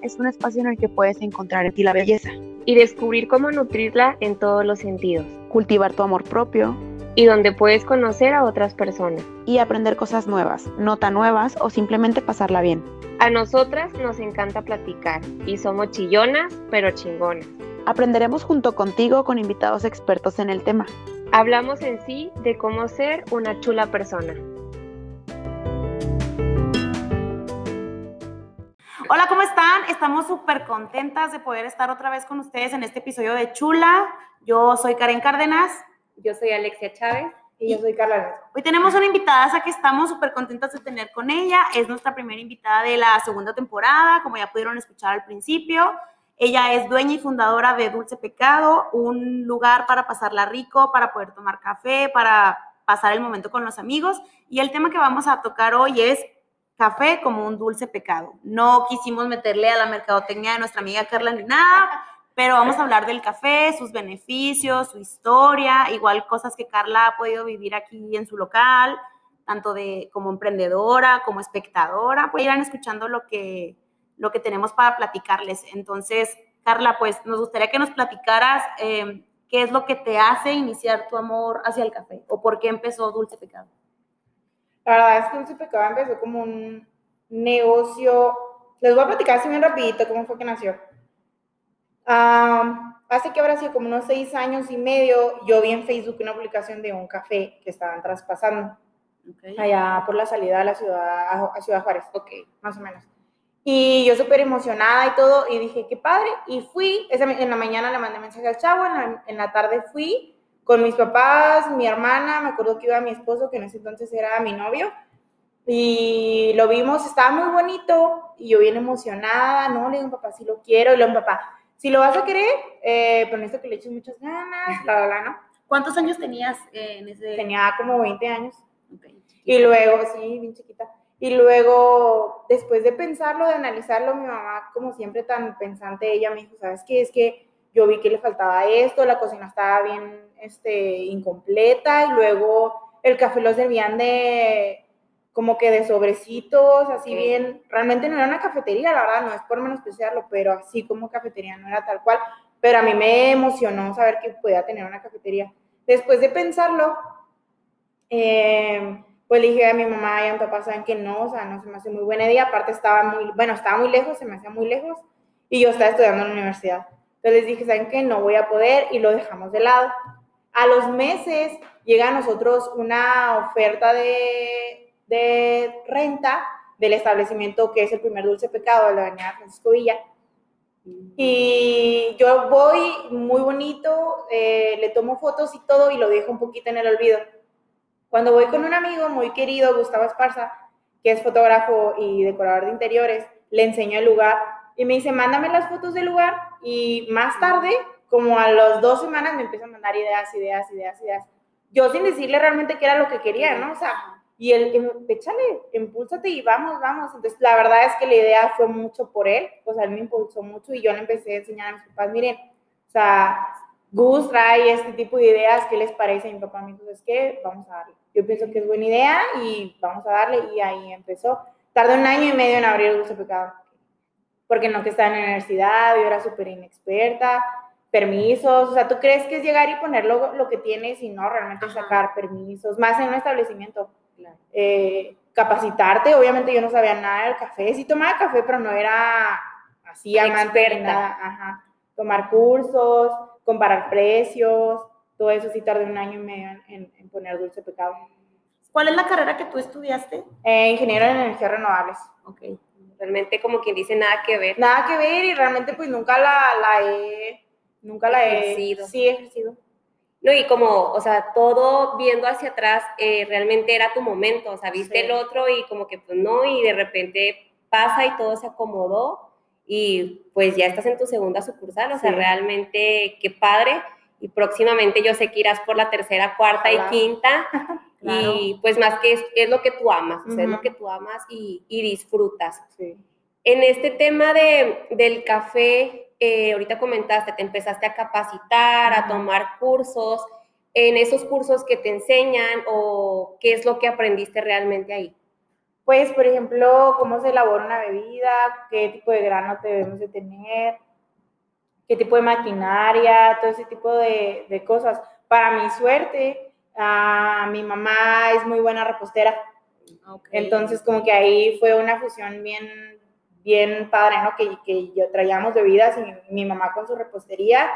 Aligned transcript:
Es 0.00 0.18
un 0.18 0.26
espacio 0.26 0.62
en 0.62 0.68
el 0.68 0.78
que 0.78 0.88
puedes 0.88 1.20
encontrar 1.20 1.66
en 1.66 1.72
ti 1.72 1.82
la 1.82 1.92
belleza 1.92 2.30
y 2.64 2.74
descubrir 2.74 3.28
cómo 3.28 3.50
nutrirla 3.50 4.16
en 4.20 4.34
todos 4.34 4.64
los 4.64 4.78
sentidos. 4.78 5.26
Cultivar 5.50 5.92
tu 5.92 6.02
amor 6.02 6.24
propio. 6.24 6.74
Y 7.16 7.26
donde 7.26 7.52
puedes 7.52 7.84
conocer 7.84 8.32
a 8.32 8.44
otras 8.44 8.72
personas. 8.72 9.22
Y 9.44 9.58
aprender 9.58 9.96
cosas 9.96 10.26
nuevas, 10.26 10.70
no 10.78 10.96
tan 10.96 11.12
nuevas 11.12 11.56
o 11.60 11.68
simplemente 11.68 12.22
pasarla 12.22 12.62
bien. 12.62 12.82
A 13.18 13.28
nosotras 13.28 13.92
nos 13.92 14.20
encanta 14.20 14.62
platicar 14.62 15.20
y 15.44 15.58
somos 15.58 15.90
chillonas, 15.90 16.54
pero 16.70 16.90
chingonas. 16.92 17.46
Aprenderemos 17.84 18.44
junto 18.44 18.74
contigo 18.74 19.24
con 19.24 19.38
invitados 19.38 19.84
expertos 19.84 20.38
en 20.38 20.48
el 20.48 20.62
tema. 20.62 20.86
Hablamos 21.30 21.82
en 21.82 22.00
sí 22.06 22.30
de 22.42 22.56
cómo 22.56 22.88
ser 22.88 23.24
una 23.32 23.60
chula 23.60 23.88
persona. 23.88 24.34
Hola, 29.10 29.26
¿cómo 29.26 29.40
están? 29.40 29.84
Estamos 29.88 30.26
súper 30.26 30.66
contentas 30.66 31.32
de 31.32 31.40
poder 31.40 31.64
estar 31.64 31.88
otra 31.90 32.10
vez 32.10 32.26
con 32.26 32.40
ustedes 32.40 32.74
en 32.74 32.82
este 32.82 32.98
episodio 32.98 33.32
de 33.32 33.54
Chula. 33.54 34.06
Yo 34.42 34.76
soy 34.76 34.96
Karen 34.96 35.20
Cárdenas. 35.20 35.72
Yo 36.18 36.34
soy 36.34 36.50
Alexia 36.50 36.92
Chávez. 36.92 37.32
Y 37.58 37.72
yo 37.72 37.78
soy 37.78 37.96
Carla. 37.96 38.36
Hoy 38.54 38.60
tenemos 38.60 38.94
una 38.94 39.06
invitada 39.06 39.62
que 39.62 39.70
estamos 39.70 40.10
súper 40.10 40.34
contentas 40.34 40.74
de 40.74 40.80
tener 40.80 41.10
con 41.12 41.30
ella. 41.30 41.58
Es 41.74 41.88
nuestra 41.88 42.14
primera 42.14 42.38
invitada 42.38 42.82
de 42.82 42.98
la 42.98 43.18
segunda 43.20 43.54
temporada, 43.54 44.22
como 44.22 44.36
ya 44.36 44.52
pudieron 44.52 44.76
escuchar 44.76 45.14
al 45.14 45.24
principio. 45.24 45.90
Ella 46.36 46.74
es 46.74 46.86
dueña 46.90 47.14
y 47.14 47.18
fundadora 47.18 47.72
de 47.72 47.88
Dulce 47.88 48.18
Pecado, 48.18 48.90
un 48.92 49.46
lugar 49.46 49.86
para 49.86 50.06
pasarla 50.06 50.44
rico, 50.44 50.92
para 50.92 51.14
poder 51.14 51.32
tomar 51.32 51.60
café, 51.60 52.10
para 52.12 52.58
pasar 52.84 53.14
el 53.14 53.20
momento 53.20 53.50
con 53.50 53.64
los 53.64 53.78
amigos. 53.78 54.20
Y 54.50 54.60
el 54.60 54.70
tema 54.70 54.90
que 54.90 54.98
vamos 54.98 55.26
a 55.26 55.40
tocar 55.40 55.74
hoy 55.74 55.98
es 56.02 56.22
café 56.78 57.20
como 57.22 57.44
un 57.44 57.58
dulce 57.58 57.88
pecado. 57.88 58.34
No 58.44 58.86
quisimos 58.88 59.26
meterle 59.26 59.68
a 59.68 59.76
la 59.76 59.86
mercadotecnia 59.86 60.52
de 60.52 60.60
nuestra 60.60 60.80
amiga 60.80 61.04
Carla 61.06 61.32
ni 61.32 61.42
nada, 61.42 62.04
pero 62.34 62.54
vamos 62.54 62.76
a 62.76 62.82
hablar 62.82 63.04
del 63.04 63.20
café, 63.20 63.74
sus 63.76 63.90
beneficios, 63.90 64.92
su 64.92 64.98
historia, 64.98 65.90
igual 65.90 66.24
cosas 66.28 66.54
que 66.54 66.68
Carla 66.68 67.08
ha 67.08 67.16
podido 67.16 67.44
vivir 67.44 67.74
aquí 67.74 68.16
en 68.16 68.28
su 68.28 68.36
local, 68.36 68.96
tanto 69.44 69.74
de 69.74 70.08
como 70.12 70.30
emprendedora, 70.30 71.22
como 71.26 71.40
espectadora, 71.40 72.30
pues 72.30 72.44
irán 72.44 72.60
escuchando 72.60 73.08
lo 73.08 73.26
que, 73.26 73.76
lo 74.16 74.30
que 74.30 74.38
tenemos 74.38 74.72
para 74.72 74.96
platicarles. 74.96 75.64
Entonces, 75.74 76.38
Carla, 76.62 76.96
pues 76.96 77.20
nos 77.24 77.40
gustaría 77.40 77.72
que 77.72 77.80
nos 77.80 77.90
platicaras 77.90 78.62
eh, 78.78 79.24
qué 79.48 79.62
es 79.62 79.72
lo 79.72 79.84
que 79.84 79.96
te 79.96 80.16
hace 80.18 80.52
iniciar 80.52 81.08
tu 81.08 81.16
amor 81.16 81.60
hacia 81.64 81.82
el 81.82 81.90
café 81.90 82.22
o 82.28 82.40
por 82.40 82.60
qué 82.60 82.68
empezó 82.68 83.10
Dulce 83.10 83.36
Pecado. 83.36 83.66
La 84.88 84.94
verdad 84.94 85.18
es 85.18 85.26
que 85.26 85.36
Dulce 85.36 85.54
Pecado 85.54 85.84
empezó 85.86 86.18
como 86.18 86.40
un 86.40 86.88
negocio. 87.28 88.34
Les 88.80 88.94
voy 88.94 89.04
a 89.04 89.08
platicar 89.08 89.38
así 89.38 89.46
bien 89.46 89.60
rapidito 89.60 90.08
cómo 90.08 90.24
fue 90.24 90.38
que 90.38 90.46
nació. 90.46 90.76
hace 92.06 93.30
que 93.34 93.38
habrá 93.38 93.58
sido 93.58 93.74
como 93.74 93.86
unos 93.86 94.06
seis 94.06 94.34
años 94.34 94.70
y 94.70 94.78
medio, 94.78 95.44
yo 95.44 95.60
vi 95.60 95.72
en 95.72 95.84
Facebook 95.84 96.16
una 96.20 96.32
publicación 96.32 96.80
de 96.80 96.94
un 96.94 97.06
café 97.06 97.60
que 97.62 97.68
estaban 97.68 98.00
traspasando 98.00 98.78
allá 99.58 100.04
por 100.06 100.14
la 100.14 100.24
salida 100.24 100.62
a 100.62 100.64
la 100.64 100.74
ciudad, 100.74 101.52
a 101.54 101.60
Ciudad 101.60 101.82
Juárez, 101.82 102.04
ok, 102.14 102.30
más 102.62 102.78
o 102.78 102.80
menos. 102.80 103.04
Y 103.64 104.06
yo 104.06 104.16
súper 104.16 104.40
emocionada 104.40 105.08
y 105.08 105.10
todo, 105.10 105.44
y 105.50 105.58
dije, 105.58 105.86
qué 105.86 105.98
padre, 105.98 106.30
y 106.46 106.62
fui, 106.62 107.06
en 107.10 107.50
la 107.50 107.56
mañana 107.56 107.90
le 107.90 107.98
mandé 107.98 108.20
mensaje 108.20 108.48
al 108.48 108.56
chavo, 108.56 108.84
en 109.26 109.36
la 109.36 109.52
tarde 109.52 109.82
fui, 109.92 110.37
con 110.68 110.82
mis 110.82 110.96
papás, 110.96 111.70
mi 111.70 111.86
hermana, 111.86 112.42
me 112.42 112.50
acuerdo 112.50 112.78
que 112.78 112.88
iba 112.88 113.00
mi 113.00 113.08
esposo, 113.08 113.48
que 113.48 113.56
en 113.56 113.62
ese 113.62 113.78
entonces 113.78 114.12
era 114.12 114.38
mi 114.40 114.52
novio, 114.52 114.92
y 115.66 116.52
lo 116.56 116.68
vimos, 116.68 117.06
estaba 117.06 117.30
muy 117.30 117.54
bonito, 117.54 118.34
y 118.36 118.50
yo 118.50 118.58
bien 118.58 118.76
emocionada, 118.76 119.70
no, 119.70 119.88
le 119.88 119.96
digo, 119.96 120.10
papá, 120.10 120.30
si 120.30 120.44
lo 120.44 120.60
quiero, 120.60 120.92
y 120.92 120.98
le 120.98 121.06
digo, 121.06 121.20
papá, 121.20 121.40
si 121.78 121.88
lo 121.88 122.00
vas 122.00 122.18
a 122.18 122.24
querer, 122.26 122.54
eh, 122.82 123.24
pero 123.30 123.38
necesito 123.38 123.62
que 123.62 123.68
le 123.68 123.76
eches 123.76 123.92
muchas 123.92 124.20
ganas, 124.20 124.84
bla, 124.84 124.96
bla, 124.96 125.06
bla, 125.06 125.22
¿no? 125.22 125.36
¿Cuántos 125.66 125.96
años 125.96 126.18
tenías 126.18 126.58
eh, 126.74 126.98
en 126.98 127.08
ese? 127.08 127.34
Tenía 127.34 127.72
como 127.78 128.00
20 128.00 128.28
años. 128.28 128.54
y 129.44 129.58
luego, 129.60 130.02
sí, 130.14 130.38
bien 130.38 130.52
chiquita. 130.52 130.84
Y 131.18 131.30
luego, 131.30 132.44
después 132.50 132.84
de 132.84 132.92
pensarlo, 132.92 133.46
de 133.46 133.54
analizarlo, 133.54 134.14
mi 134.14 134.26
mamá, 134.26 134.68
como 134.74 134.92
siempre 134.92 135.22
tan 135.22 135.56
pensante, 135.56 136.12
ella 136.12 136.28
me 136.28 136.42
dijo, 136.42 136.56
¿sabes 136.60 136.84
qué? 136.86 137.00
Es 137.00 137.10
que 137.10 137.47
yo 137.74 137.86
vi 137.86 138.00
que 138.00 138.10
le 138.10 138.18
faltaba 138.18 138.64
esto, 138.66 139.04
la 139.04 139.18
cocina 139.18 139.46
estaba 139.46 139.82
bien 139.82 140.20
este, 140.40 140.96
incompleta 140.96 142.06
y 142.06 142.12
luego 142.12 142.74
el 143.02 143.16
café 143.16 143.40
lo 143.40 143.54
servían 143.54 143.98
de 143.98 144.84
como 145.32 145.56
que 145.56 145.70
de 145.70 145.86
sobrecitos, 145.86 146.88
así 146.90 147.14
bien, 147.14 147.62
realmente 147.68 148.08
no 148.08 148.16
era 148.16 148.26
una 148.26 148.40
cafetería, 148.40 148.92
la 148.92 149.02
verdad, 149.02 149.22
no 149.22 149.34
es 149.34 149.42
por 149.42 149.60
menospreciarlo, 149.60 150.26
pero 150.28 150.54
así 150.54 150.84
como 150.84 151.12
cafetería 151.12 151.56
no 151.56 151.68
era 151.68 151.86
tal 151.86 152.02
cual, 152.02 152.18
pero 152.60 152.80
a 152.80 152.82
mí 152.82 152.92
me 152.92 153.30
emocionó 153.30 153.94
saber 153.94 154.18
que 154.20 154.30
podía 154.30 154.66
tener 154.66 154.84
una 154.84 155.00
cafetería. 155.00 155.52
Después 155.86 156.20
de 156.20 156.30
pensarlo, 156.30 156.96
eh, 158.10 159.00
pues 159.28 159.40
le 159.40 159.48
dije 159.50 159.70
a 159.70 159.74
mi 159.74 159.86
mamá 159.86 160.24
y 160.24 160.28
a 160.28 160.32
mi 160.32 160.38
papá, 160.40 160.64
saben 160.64 160.82
que 160.82 160.96
no, 160.96 161.26
o 161.26 161.30
sea, 161.30 161.44
no 161.44 161.60
se 161.60 161.68
me 161.68 161.76
hace 161.76 161.90
muy 161.90 162.02
buena 162.02 162.24
idea, 162.24 162.46
aparte 162.46 162.72
estaba 162.72 163.04
muy, 163.04 163.30
bueno, 163.36 163.52
estaba 163.52 163.78
muy 163.78 163.90
lejos, 163.90 164.18
se 164.18 164.24
me 164.24 164.34
hacía 164.34 164.50
muy 164.50 164.66
lejos, 164.66 164.98
y 165.48 165.60
yo 165.60 165.70
estaba 165.70 165.90
estudiando 165.90 166.22
en 166.22 166.28
la 166.30 166.34
universidad. 166.34 166.88
Entonces 167.28 167.46
les 167.46 167.58
dije, 167.58 167.70
¿saben 167.70 167.90
qué? 167.90 168.02
No 168.02 168.22
voy 168.22 168.36
a 168.36 168.48
poder 168.48 168.86
y 168.90 169.00
lo 169.00 169.10
dejamos 169.10 169.52
de 169.52 169.60
lado. 169.60 169.92
A 170.54 170.66
los 170.66 170.88
meses 170.88 171.52
llega 171.84 172.08
a 172.08 172.12
nosotros 172.12 172.70
una 172.74 173.50
oferta 173.50 173.92
de, 173.92 174.94
de 175.08 175.74
renta 175.86 176.42
del 176.78 176.94
establecimiento 176.94 177.72
que 177.74 177.82
es 177.82 177.92
el 177.92 178.00
primer 178.00 178.24
dulce 178.24 178.48
pecado 178.48 178.88
de 178.88 178.94
la 178.94 179.06
avenida 179.08 179.34
Francisco 179.36 179.72
Villa. 179.72 179.98
Y 181.18 182.16
yo 182.18 182.48
voy 182.48 182.94
muy 183.10 183.42
bonito, 183.42 184.26
eh, 184.30 184.78
le 184.80 184.88
tomo 184.88 185.18
fotos 185.18 185.54
y 185.54 185.60
todo 185.66 185.90
y 185.90 185.98
lo 185.98 186.08
dejo 186.08 186.32
un 186.32 186.38
poquito 186.38 186.70
en 186.70 186.78
el 186.78 186.86
olvido. 186.86 187.18
Cuando 188.08 188.32
voy 188.32 188.46
con 188.46 188.64
un 188.64 188.72
amigo 188.72 189.10
muy 189.10 189.32
querido, 189.32 189.76
Gustavo 189.76 190.04
Esparza, 190.04 190.50
que 191.04 191.10
es 191.10 191.22
fotógrafo 191.22 191.94
y 191.98 192.24
decorador 192.24 192.64
de 192.64 192.70
interiores, 192.70 193.26
le 193.50 193.64
enseño 193.64 193.98
el 193.98 194.06
lugar 194.06 194.38
y 194.76 194.86
me 194.86 194.94
dice, 194.94 195.12
mándame 195.12 195.50
las 195.50 195.68
fotos 195.68 195.92
del 195.92 196.06
lugar 196.06 196.47
y 196.62 197.08
más 197.10 197.38
tarde 197.40 197.70
como 198.08 198.38
a 198.38 198.50
las 198.50 198.80
dos 198.80 199.00
semanas 199.00 199.34
me 199.34 199.42
empieza 199.42 199.66
a 199.66 199.68
mandar 199.68 199.94
ideas, 199.96 200.32
ideas, 200.34 200.70
ideas, 200.72 201.00
ideas. 201.02 201.24
Yo 201.70 201.90
sin 201.92 202.04
decirle 202.04 202.38
realmente 202.38 202.78
qué 202.78 202.86
era 202.86 202.98
lo 202.98 203.08
que 203.08 203.20
quería, 203.20 203.58
¿no? 203.58 203.72
O 203.72 203.76
sea, 203.76 204.18
y 204.38 204.52
él, 204.52 204.90
échale, 205.08 205.62
impúlsate 205.72 206.28
y 206.28 206.42
vamos, 206.42 206.80
vamos. 206.80 207.12
Entonces, 207.14 207.38
la 207.40 207.56
verdad 207.56 207.84
es 207.86 207.96
que 207.96 208.06
la 208.06 208.14
idea 208.14 208.52
fue 208.56 208.68
mucho 208.68 209.10
por 209.10 209.26
él, 209.26 209.48
o 209.64 209.74
sea, 209.74 209.84
él 209.84 209.90
me 209.90 210.00
impulsó 210.00 210.42
mucho 210.42 210.72
y 210.72 210.80
yo 210.80 210.92
le 210.92 211.00
empecé 211.00 211.34
a 211.34 211.38
enseñar 211.38 211.68
a 211.68 211.76
mis 211.76 211.86
papás, 211.88 212.10
miren, 212.10 212.36
o 212.36 212.90
sea, 212.90 213.48
Gus 213.90 214.30
trae 214.30 214.72
este 214.72 214.92
tipo 214.92 215.16
de 215.16 215.26
ideas, 215.28 215.66
¿qué 215.66 215.76
les 215.76 215.92
parece? 215.92 216.28
Y 216.28 216.34
mi 216.34 216.40
papá 216.40 216.60
me 216.60 216.72
dijo, 216.72 216.84
es 216.90 217.02
que 217.02 217.40
vamos 217.42 217.68
a 217.68 217.76
darle. 217.76 217.94
Yo 218.14 218.24
pienso 218.26 218.50
que 218.50 218.60
es 218.60 218.66
buena 218.66 218.84
idea 218.84 219.20
y 219.42 219.76
vamos 219.80 220.06
a 220.06 220.10
darle 220.10 220.54
y 220.54 220.60
ahí 220.60 220.92
empezó. 220.92 221.40
Tardó 221.72 221.94
un 221.94 222.06
año 222.06 222.24
y 222.24 222.32
medio 222.32 222.58
en 222.58 222.64
abrir 222.64 222.88
el 222.88 222.98
Dulce 222.98 223.14
Pecado, 223.14 223.52
porque 224.48 224.68
no 224.68 224.82
que 224.82 224.88
estaba 224.88 225.10
en 225.10 225.14
la 225.14 225.24
universidad, 225.24 225.96
yo 225.96 226.06
era 226.06 226.20
súper 226.20 226.48
inexperta, 226.48 227.44
permisos, 227.90 228.70
o 228.70 228.74
sea, 228.74 228.88
¿tú 228.88 228.96
crees 228.98 229.24
que 229.26 229.36
es 229.36 229.42
llegar 229.42 229.68
y 229.68 229.76
poner 229.76 230.04
lo, 230.04 230.48
que 230.48 230.56
tienes 230.56 231.00
y 231.02 231.10
no 231.10 231.28
realmente 231.28 231.70
sacar 231.70 232.14
permisos, 232.14 232.78
más 232.78 232.98
en 232.98 233.08
un 233.08 233.14
establecimiento? 233.14 233.88
Eh, 234.52 235.16
capacitarte, 235.32 236.14
obviamente 236.14 236.52
yo 236.52 236.60
no 236.60 236.70
sabía 236.70 236.94
nada 236.94 237.26
del 237.26 237.36
café, 237.36 237.72
sí 237.74 237.84
tomaba 237.84 238.18
café, 238.18 238.42
pero 238.42 238.58
no 238.58 238.72
era 238.72 239.40
así 239.84 240.18
amante 240.18 240.80
nada, 240.80 241.16
Ajá. 241.22 241.64
tomar 241.94 242.28
cursos, 242.28 243.12
comparar 243.44 243.88
precios, 243.88 244.82
todo 245.16 245.30
eso 245.30 245.50
sí 245.50 245.60
tardé 245.60 245.84
un 245.84 245.96
año 245.96 246.14
y 246.14 246.22
medio 246.22 246.60
en, 246.68 247.08
poner 247.10 247.38
dulce 247.38 247.62
pecado. 247.62 247.94
¿Cuál 248.72 248.88
es 248.88 248.96
la 248.96 249.06
carrera 249.06 249.36
que 249.36 249.46
tú 249.46 249.58
estudiaste? 249.58 250.24
Eh, 250.44 250.70
ingeniero 250.70 251.06
en 251.06 251.16
energías 251.16 251.50
renovables. 251.50 251.98
Ok. 252.24 252.42
Realmente 252.98 253.40
como 253.40 253.60
quien 253.60 253.74
dice 253.74 253.94
nada 253.94 254.22
que 254.26 254.38
ver. 254.38 254.58
Nada 254.58 254.84
que 254.86 254.96
ver 254.96 255.24
y 255.24 255.34
realmente 255.34 255.74
pues 255.74 255.88
nunca 255.88 256.18
la, 256.18 256.54
la 256.60 256.90
he 256.90 257.48
Nunca 257.82 258.10
la 258.10 258.24
he 258.24 258.38
ejercido. 258.38 258.86
Sí, 258.86 259.06
he 259.06 259.12
ejercido. 259.12 259.56
No, 260.20 260.32
y 260.32 260.46
como, 260.46 260.92
o 260.92 261.00
sea, 261.00 261.32
todo 261.32 261.96
viendo 261.96 262.26
hacia 262.26 262.50
atrás, 262.50 262.82
eh, 262.98 263.24
realmente 263.28 263.74
era 263.74 263.94
tu 263.94 264.00
momento, 264.00 264.50
o 264.50 264.58
sea, 264.58 264.70
viste 264.70 265.04
el 265.04 265.12
otro 265.12 265.48
y 265.48 265.64
como 265.66 265.86
que 265.86 265.98
pues 265.98 266.18
no, 266.18 266.44
y 266.44 266.62
de 266.62 266.72
repente 266.72 267.52
pasa 267.70 268.04
y 268.04 268.16
todo 268.16 268.36
se 268.36 268.48
acomodó 268.48 269.30
y 269.64 270.26
pues 270.34 270.56
ya 270.56 270.66
estás 270.66 270.86
en 270.86 270.98
tu 270.98 271.06
segunda 271.06 271.40
sucursal, 271.40 271.92
o 271.92 271.98
sea, 271.98 272.10
realmente 272.10 273.16
qué 273.20 273.30
padre. 273.30 273.80
Y 274.20 274.28
próximamente 274.28 275.02
yo 275.02 275.14
sé 275.14 275.30
que 275.30 275.40
irás 275.40 275.60
por 275.60 275.76
la 275.76 275.90
tercera, 275.90 276.36
cuarta 276.36 276.72
y 276.72 276.78
quinta. 276.90 277.46
Y 278.00 278.58
pues 278.62 278.78
más 278.78 279.00
que 279.00 279.12
es, 279.12 279.48
lo 279.48 279.60
que 279.60 279.72
tú 279.72 279.90
amas, 279.90 280.22
o 280.26 280.30
sea, 280.30 280.44
es 280.44 280.50
lo 280.50 280.60
que 280.60 280.70
tú 280.70 280.88
amas 280.88 281.24
y, 281.28 281.64
y 281.68 281.82
disfrutas. 281.82 282.62
Sí. 282.76 282.96
En 283.44 283.62
este 283.62 283.90
tema 283.90 284.32
de, 284.32 284.86
del 284.90 285.24
café, 285.24 286.12
eh, 286.20 286.52
ahorita 286.52 286.78
comentaste, 286.78 287.32
te 287.32 287.42
empezaste 287.42 287.86
a 287.86 287.94
capacitar, 287.94 288.92
a 288.92 289.08
tomar 289.08 289.58
cursos, 289.58 290.20
en 290.74 290.96
esos 290.96 291.24
cursos 291.24 291.64
que 291.64 291.76
te 291.76 291.88
enseñan 291.88 292.60
o 292.66 293.36
qué 293.40 293.52
es 293.52 293.64
lo 293.64 293.78
que 293.78 293.88
aprendiste 293.88 294.40
realmente 294.40 294.92
ahí? 294.92 295.16
Pues, 295.84 296.12
por 296.12 296.26
ejemplo, 296.26 296.96
cómo 296.98 297.20
se 297.20 297.30
elabora 297.30 297.64
una 297.64 297.78
bebida, 297.78 298.30
qué 298.70 298.90
tipo 298.90 299.10
de 299.10 299.22
grano 299.22 299.58
debemos 299.62 299.98
de 299.98 300.08
tener, 300.08 300.76
qué 301.88 301.96
tipo 301.96 302.16
de 302.16 302.22
maquinaria, 302.22 303.38
todo 303.40 303.50
ese 303.50 303.64
tipo 303.64 303.92
de, 303.96 304.46
de 304.48 304.64
cosas. 304.64 305.00
Para 305.26 305.62
mi 305.62 305.70
suerte, 305.70 306.47
ah, 306.78 307.48
mi 307.50 307.62
mamá 307.62 308.32
es 308.36 308.46
muy 308.46 308.60
buena 308.60 308.84
repostera. 308.84 309.36
Entonces, 310.30 310.82
como 310.82 311.02
que 311.02 311.12
ahí 311.12 311.58
fue 311.58 311.74
una 311.74 312.00
fusión 312.00 312.42
bien, 312.42 312.98
bien 313.42 313.90
padre, 313.90 314.16
¿no? 314.22 314.34
Que, 314.36 314.58
que 314.64 314.92
yo 314.94 315.10
traíamos 315.10 315.54
bebidas 315.54 315.96
y 315.98 316.32
mi 316.32 316.44
mamá 316.44 316.72
con 316.72 316.86
su 316.86 316.94
repostería, 316.94 317.68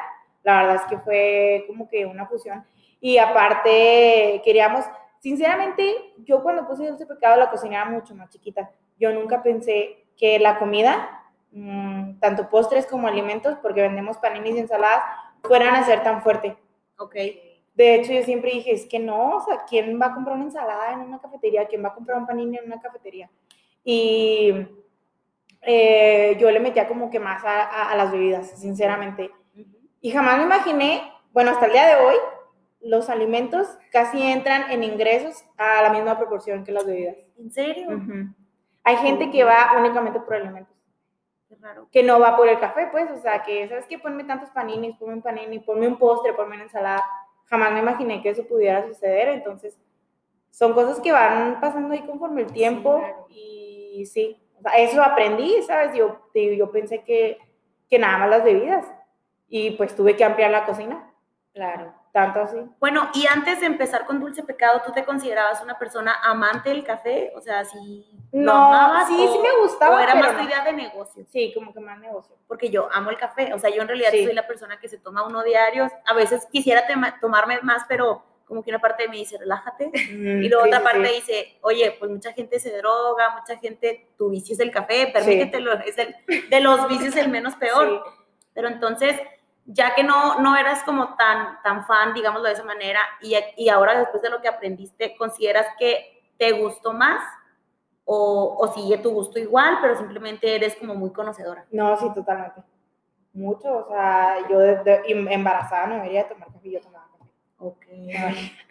la 0.42 0.62
verdad 0.62 0.76
es 0.76 0.82
que 0.82 0.98
fue 0.98 1.64
como 1.66 1.88
que 1.88 2.06
una 2.06 2.26
fusión. 2.26 2.64
Y 3.00 3.18
aparte, 3.18 4.40
queríamos, 4.44 4.84
sinceramente, 5.18 6.14
yo 6.18 6.42
cuando 6.42 6.66
puse 6.66 6.86
Dulce 6.86 7.06
Pecado 7.06 7.36
la 7.36 7.50
cocinaba 7.50 7.90
mucho 7.90 8.14
más 8.14 8.30
chiquita. 8.30 8.70
Yo 8.98 9.12
nunca 9.12 9.42
pensé 9.42 10.06
que 10.16 10.38
la 10.38 10.58
comida, 10.58 11.24
mm, 11.50 12.18
tanto 12.20 12.48
postres 12.48 12.86
como 12.86 13.08
alimentos, 13.08 13.56
porque 13.60 13.82
vendemos 13.82 14.18
paninis 14.18 14.56
y 14.56 14.60
ensaladas, 14.60 15.02
fueran 15.42 15.74
a 15.74 15.84
ser 15.84 16.02
tan 16.02 16.22
fuerte. 16.22 16.56
Ok. 16.98 17.16
De 17.74 17.94
hecho, 17.94 18.12
yo 18.12 18.22
siempre 18.22 18.50
dije, 18.52 18.72
es 18.72 18.86
que 18.86 18.98
no, 18.98 19.36
o 19.36 19.40
sea, 19.40 19.64
¿quién 19.68 19.98
va 20.00 20.06
a 20.06 20.14
comprar 20.14 20.36
una 20.36 20.44
ensalada 20.44 20.92
en 20.92 21.00
una 21.00 21.20
cafetería? 21.20 21.66
¿Quién 21.66 21.82
va 21.84 21.88
a 21.88 21.94
comprar 21.94 22.18
un 22.18 22.26
panini 22.26 22.58
en 22.58 22.66
una 22.66 22.80
cafetería? 22.80 23.30
Y 23.82 24.52
eh, 25.62 26.36
yo 26.40 26.50
le 26.50 26.60
metía 26.60 26.88
como 26.88 27.10
que 27.10 27.20
más 27.20 27.44
a, 27.44 27.62
a- 27.62 27.90
a 27.92 27.96
las 27.96 28.10
bebidas, 28.12 28.50
sinceramente. 28.60 29.30
Y 30.00 30.10
jamás 30.10 30.38
me 30.38 30.44
imaginé, 30.44 31.02
bueno, 31.32 31.50
hasta 31.52 31.66
el 31.66 31.72
día 31.72 31.86
de 31.86 32.04
hoy, 32.04 32.16
los 32.80 33.08
alimentos 33.08 33.68
casi 33.92 34.20
entran 34.22 34.70
en 34.72 34.82
ingresos 34.82 35.44
a 35.56 35.82
la 35.82 35.90
misma 35.90 36.18
proporción 36.18 36.64
que 36.64 36.72
las 36.72 36.84
bebidas. 36.84 37.16
¿En 37.38 37.50
serio? 37.52 37.88
Hay 38.84 38.96
gente 38.96 39.30
que 39.30 39.44
va 39.44 39.74
únicamente 39.78 40.18
por 40.18 40.34
alimentos, 40.34 40.74
raro. 41.60 41.86
que 41.92 42.02
no 42.02 42.18
va 42.18 42.36
por 42.36 42.48
el 42.48 42.58
café, 42.58 42.88
pues, 42.90 43.08
o 43.12 43.18
sea, 43.18 43.42
que, 43.44 43.68
¿sabes 43.68 43.86
qué? 43.86 43.98
Ponme 44.00 44.24
tantos 44.24 44.50
paninis, 44.50 44.96
ponme 44.96 45.14
un 45.14 45.22
panini, 45.22 45.60
ponme 45.60 45.86
un 45.86 45.96
postre, 45.96 46.32
ponme 46.32 46.56
una 46.56 46.64
ensalada. 46.64 47.04
Jamás 47.52 47.70
me 47.70 47.80
imaginé 47.80 48.22
que 48.22 48.30
eso 48.30 48.46
pudiera 48.46 48.86
suceder, 48.86 49.28
entonces, 49.28 49.78
son 50.48 50.72
cosas 50.72 51.00
que 51.00 51.12
van 51.12 51.60
pasando 51.60 51.92
ahí 51.92 52.00
conforme 52.00 52.40
el 52.40 52.50
tiempo 52.50 52.96
claro. 52.96 53.26
y 53.28 54.06
sí, 54.06 54.38
o 54.58 54.62
sea, 54.62 54.72
eso 54.78 55.02
aprendí, 55.02 55.60
¿sabes? 55.66 55.94
Yo, 55.94 56.18
yo 56.34 56.72
pensé 56.72 57.02
que, 57.02 57.36
que 57.90 57.98
nada 57.98 58.16
más 58.16 58.30
las 58.30 58.44
bebidas 58.44 58.86
y 59.50 59.72
pues 59.72 59.94
tuve 59.94 60.16
que 60.16 60.24
ampliar 60.24 60.50
la 60.50 60.64
cocina, 60.64 61.11
Claro. 61.54 61.92
tanto 62.12 62.40
así. 62.40 62.56
Bueno, 62.80 63.10
y 63.14 63.26
antes 63.26 63.60
de 63.60 63.66
empezar 63.66 64.04
con 64.06 64.20
Dulce 64.20 64.42
Pecado, 64.42 64.80
¿tú 64.84 64.92
te 64.92 65.04
considerabas 65.04 65.62
una 65.62 65.78
persona 65.78 66.14
amante 66.22 66.70
del 66.70 66.82
café? 66.84 67.32
O 67.36 67.40
sea, 67.40 67.64
si 67.64 68.06
No, 68.32 68.52
amabas 68.52 69.08
sí, 69.08 69.16
o- 69.18 69.32
sí 69.32 69.38
me 69.38 69.60
gustaba, 69.62 69.96
o 69.96 69.98
era 69.98 70.14
más 70.14 70.36
tu 70.36 70.42
idea 70.44 70.64
de 70.64 70.72
negocio. 70.72 71.24
Sí, 71.30 71.52
como 71.54 71.72
que 71.74 71.80
más 71.80 71.98
negocio. 71.98 72.36
Porque 72.48 72.70
yo 72.70 72.88
amo 72.92 73.10
el 73.10 73.16
café. 73.18 73.52
O 73.54 73.58
sea, 73.58 73.70
yo 73.70 73.82
en 73.82 73.88
realidad 73.88 74.10
Sí. 74.10 74.24
soy 74.24 74.34
la 74.34 74.46
persona 74.46 74.78
que 74.78 74.88
se 74.88 74.98
toma 74.98 75.26
uno 75.26 75.42
diario. 75.42 75.90
A 76.06 76.14
veces 76.14 76.46
quisiera 76.50 76.84
tomarme 77.20 77.60
más, 77.62 77.84
pero 77.88 78.22
como 78.46 78.62
que 78.62 78.70
una 78.70 78.80
parte 78.80 79.04
de 79.04 79.08
mí 79.08 79.18
dice, 79.18 79.38
relájate. 79.38 79.90
Y 80.46 80.48
luego 80.48 80.64
Sí, 80.64 80.68
otra 80.70 80.78
sí, 80.80 80.84
parte 80.84 81.06
sí. 81.08 81.14
dice, 81.14 81.58
oye, 81.62 81.96
pues 81.98 82.10
mucha 82.10 82.32
gente 82.32 82.58
se 82.60 82.76
droga, 82.76 83.30
mucha 83.38 83.58
gente, 83.58 84.08
tu 84.18 84.28
vicio 84.30 84.54
es 84.54 84.60
el 84.60 84.70
café, 84.70 85.08
permítetelo, 85.12 85.72
es 85.80 85.96
el, 85.98 86.14
de 86.50 86.60
los 86.60 86.88
vicios 86.88 87.16
el 87.16 87.28
menos 87.30 87.54
peor. 87.56 88.02
Sí. 88.04 88.10
Pero 88.54 88.68
entonces, 88.68 89.18
ya 89.66 89.94
que 89.94 90.02
no, 90.02 90.38
no 90.40 90.56
eras 90.56 90.82
como 90.84 91.14
tan, 91.16 91.60
tan 91.62 91.84
fan, 91.86 92.12
digámoslo 92.14 92.48
de 92.48 92.54
esa 92.54 92.64
manera, 92.64 93.00
y, 93.20 93.34
y 93.56 93.68
ahora 93.68 93.98
después 93.98 94.22
de 94.22 94.30
lo 94.30 94.40
que 94.40 94.48
aprendiste, 94.48 95.16
¿consideras 95.16 95.66
que 95.78 96.22
te 96.38 96.52
gustó 96.52 96.92
más? 96.92 97.22
O, 98.04 98.56
¿O 98.58 98.72
sigue 98.74 98.98
tu 98.98 99.10
gusto 99.12 99.38
igual, 99.38 99.78
pero 99.80 99.96
simplemente 99.96 100.54
eres 100.56 100.74
como 100.76 100.94
muy 100.94 101.12
conocedora? 101.12 101.64
No, 101.70 101.96
sí, 101.96 102.12
totalmente. 102.12 102.62
Mucho, 103.32 103.86
o 103.86 103.88
sea, 103.88 104.46
yo 104.50 104.58
de- 104.58 104.82
de- 104.82 105.02
em- 105.06 105.28
embarazada 105.28 105.86
no 105.86 105.94
debería 105.96 106.28
tomar 106.28 106.48
café, 106.52 106.70
yo 106.70 106.80
tomaba 106.80 107.06
café. 107.18 107.30
Ok. 107.58 107.86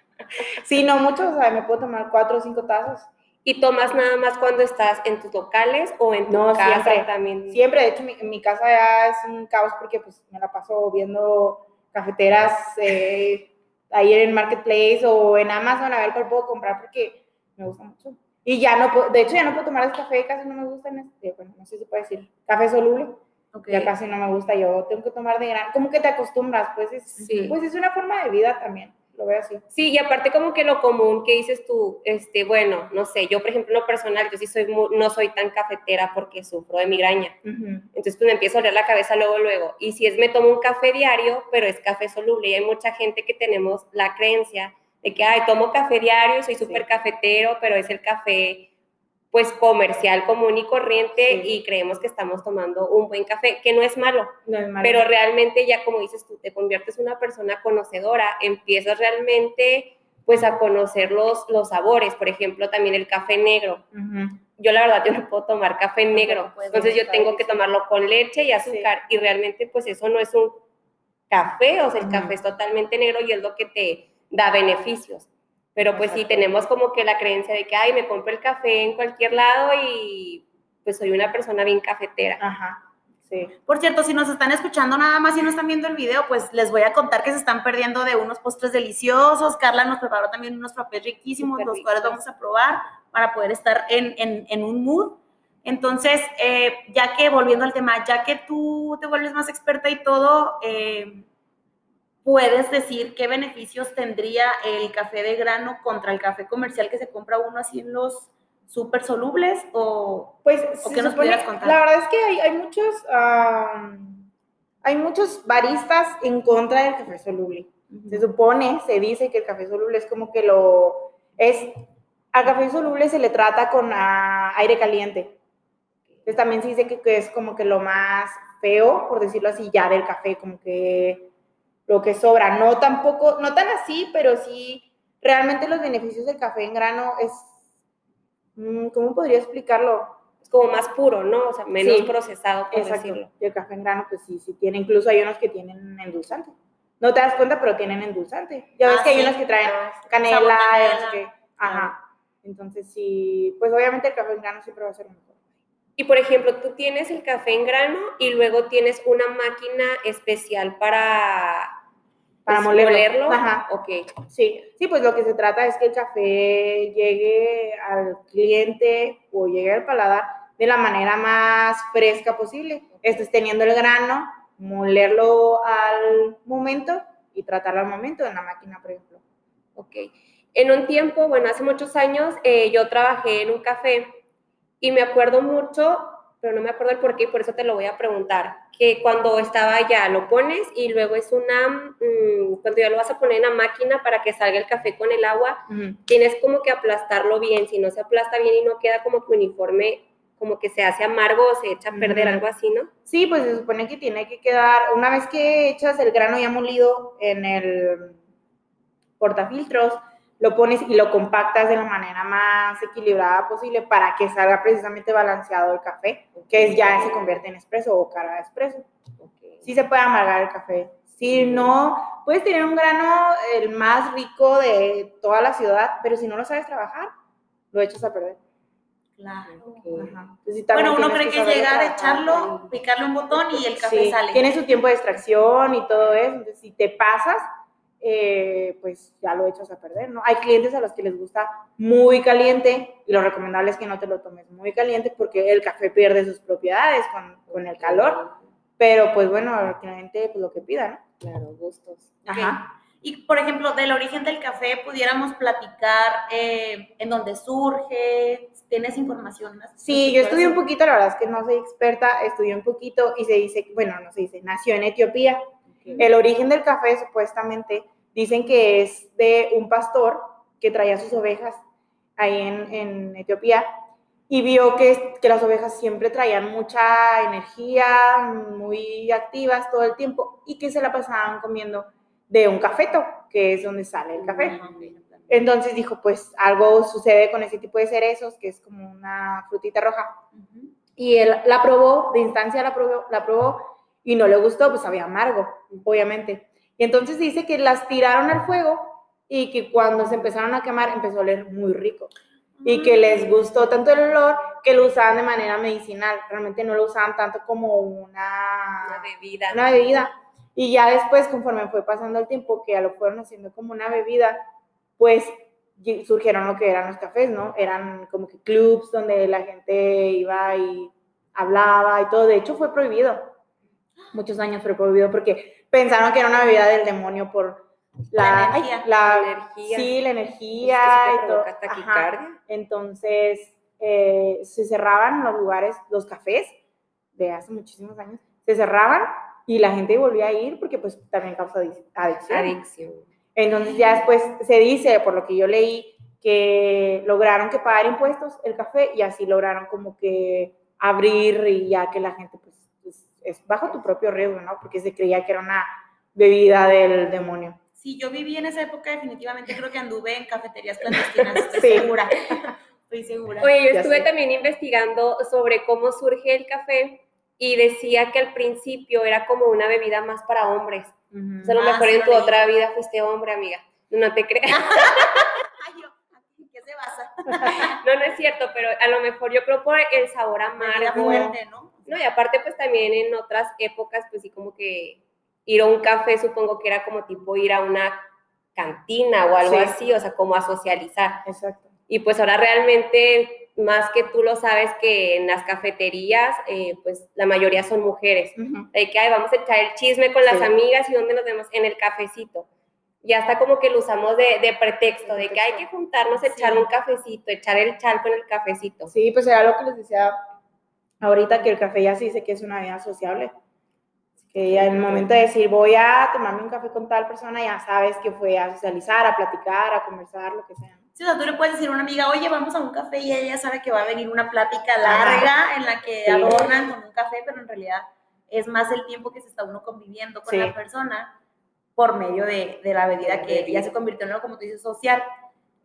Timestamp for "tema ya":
97.73-98.23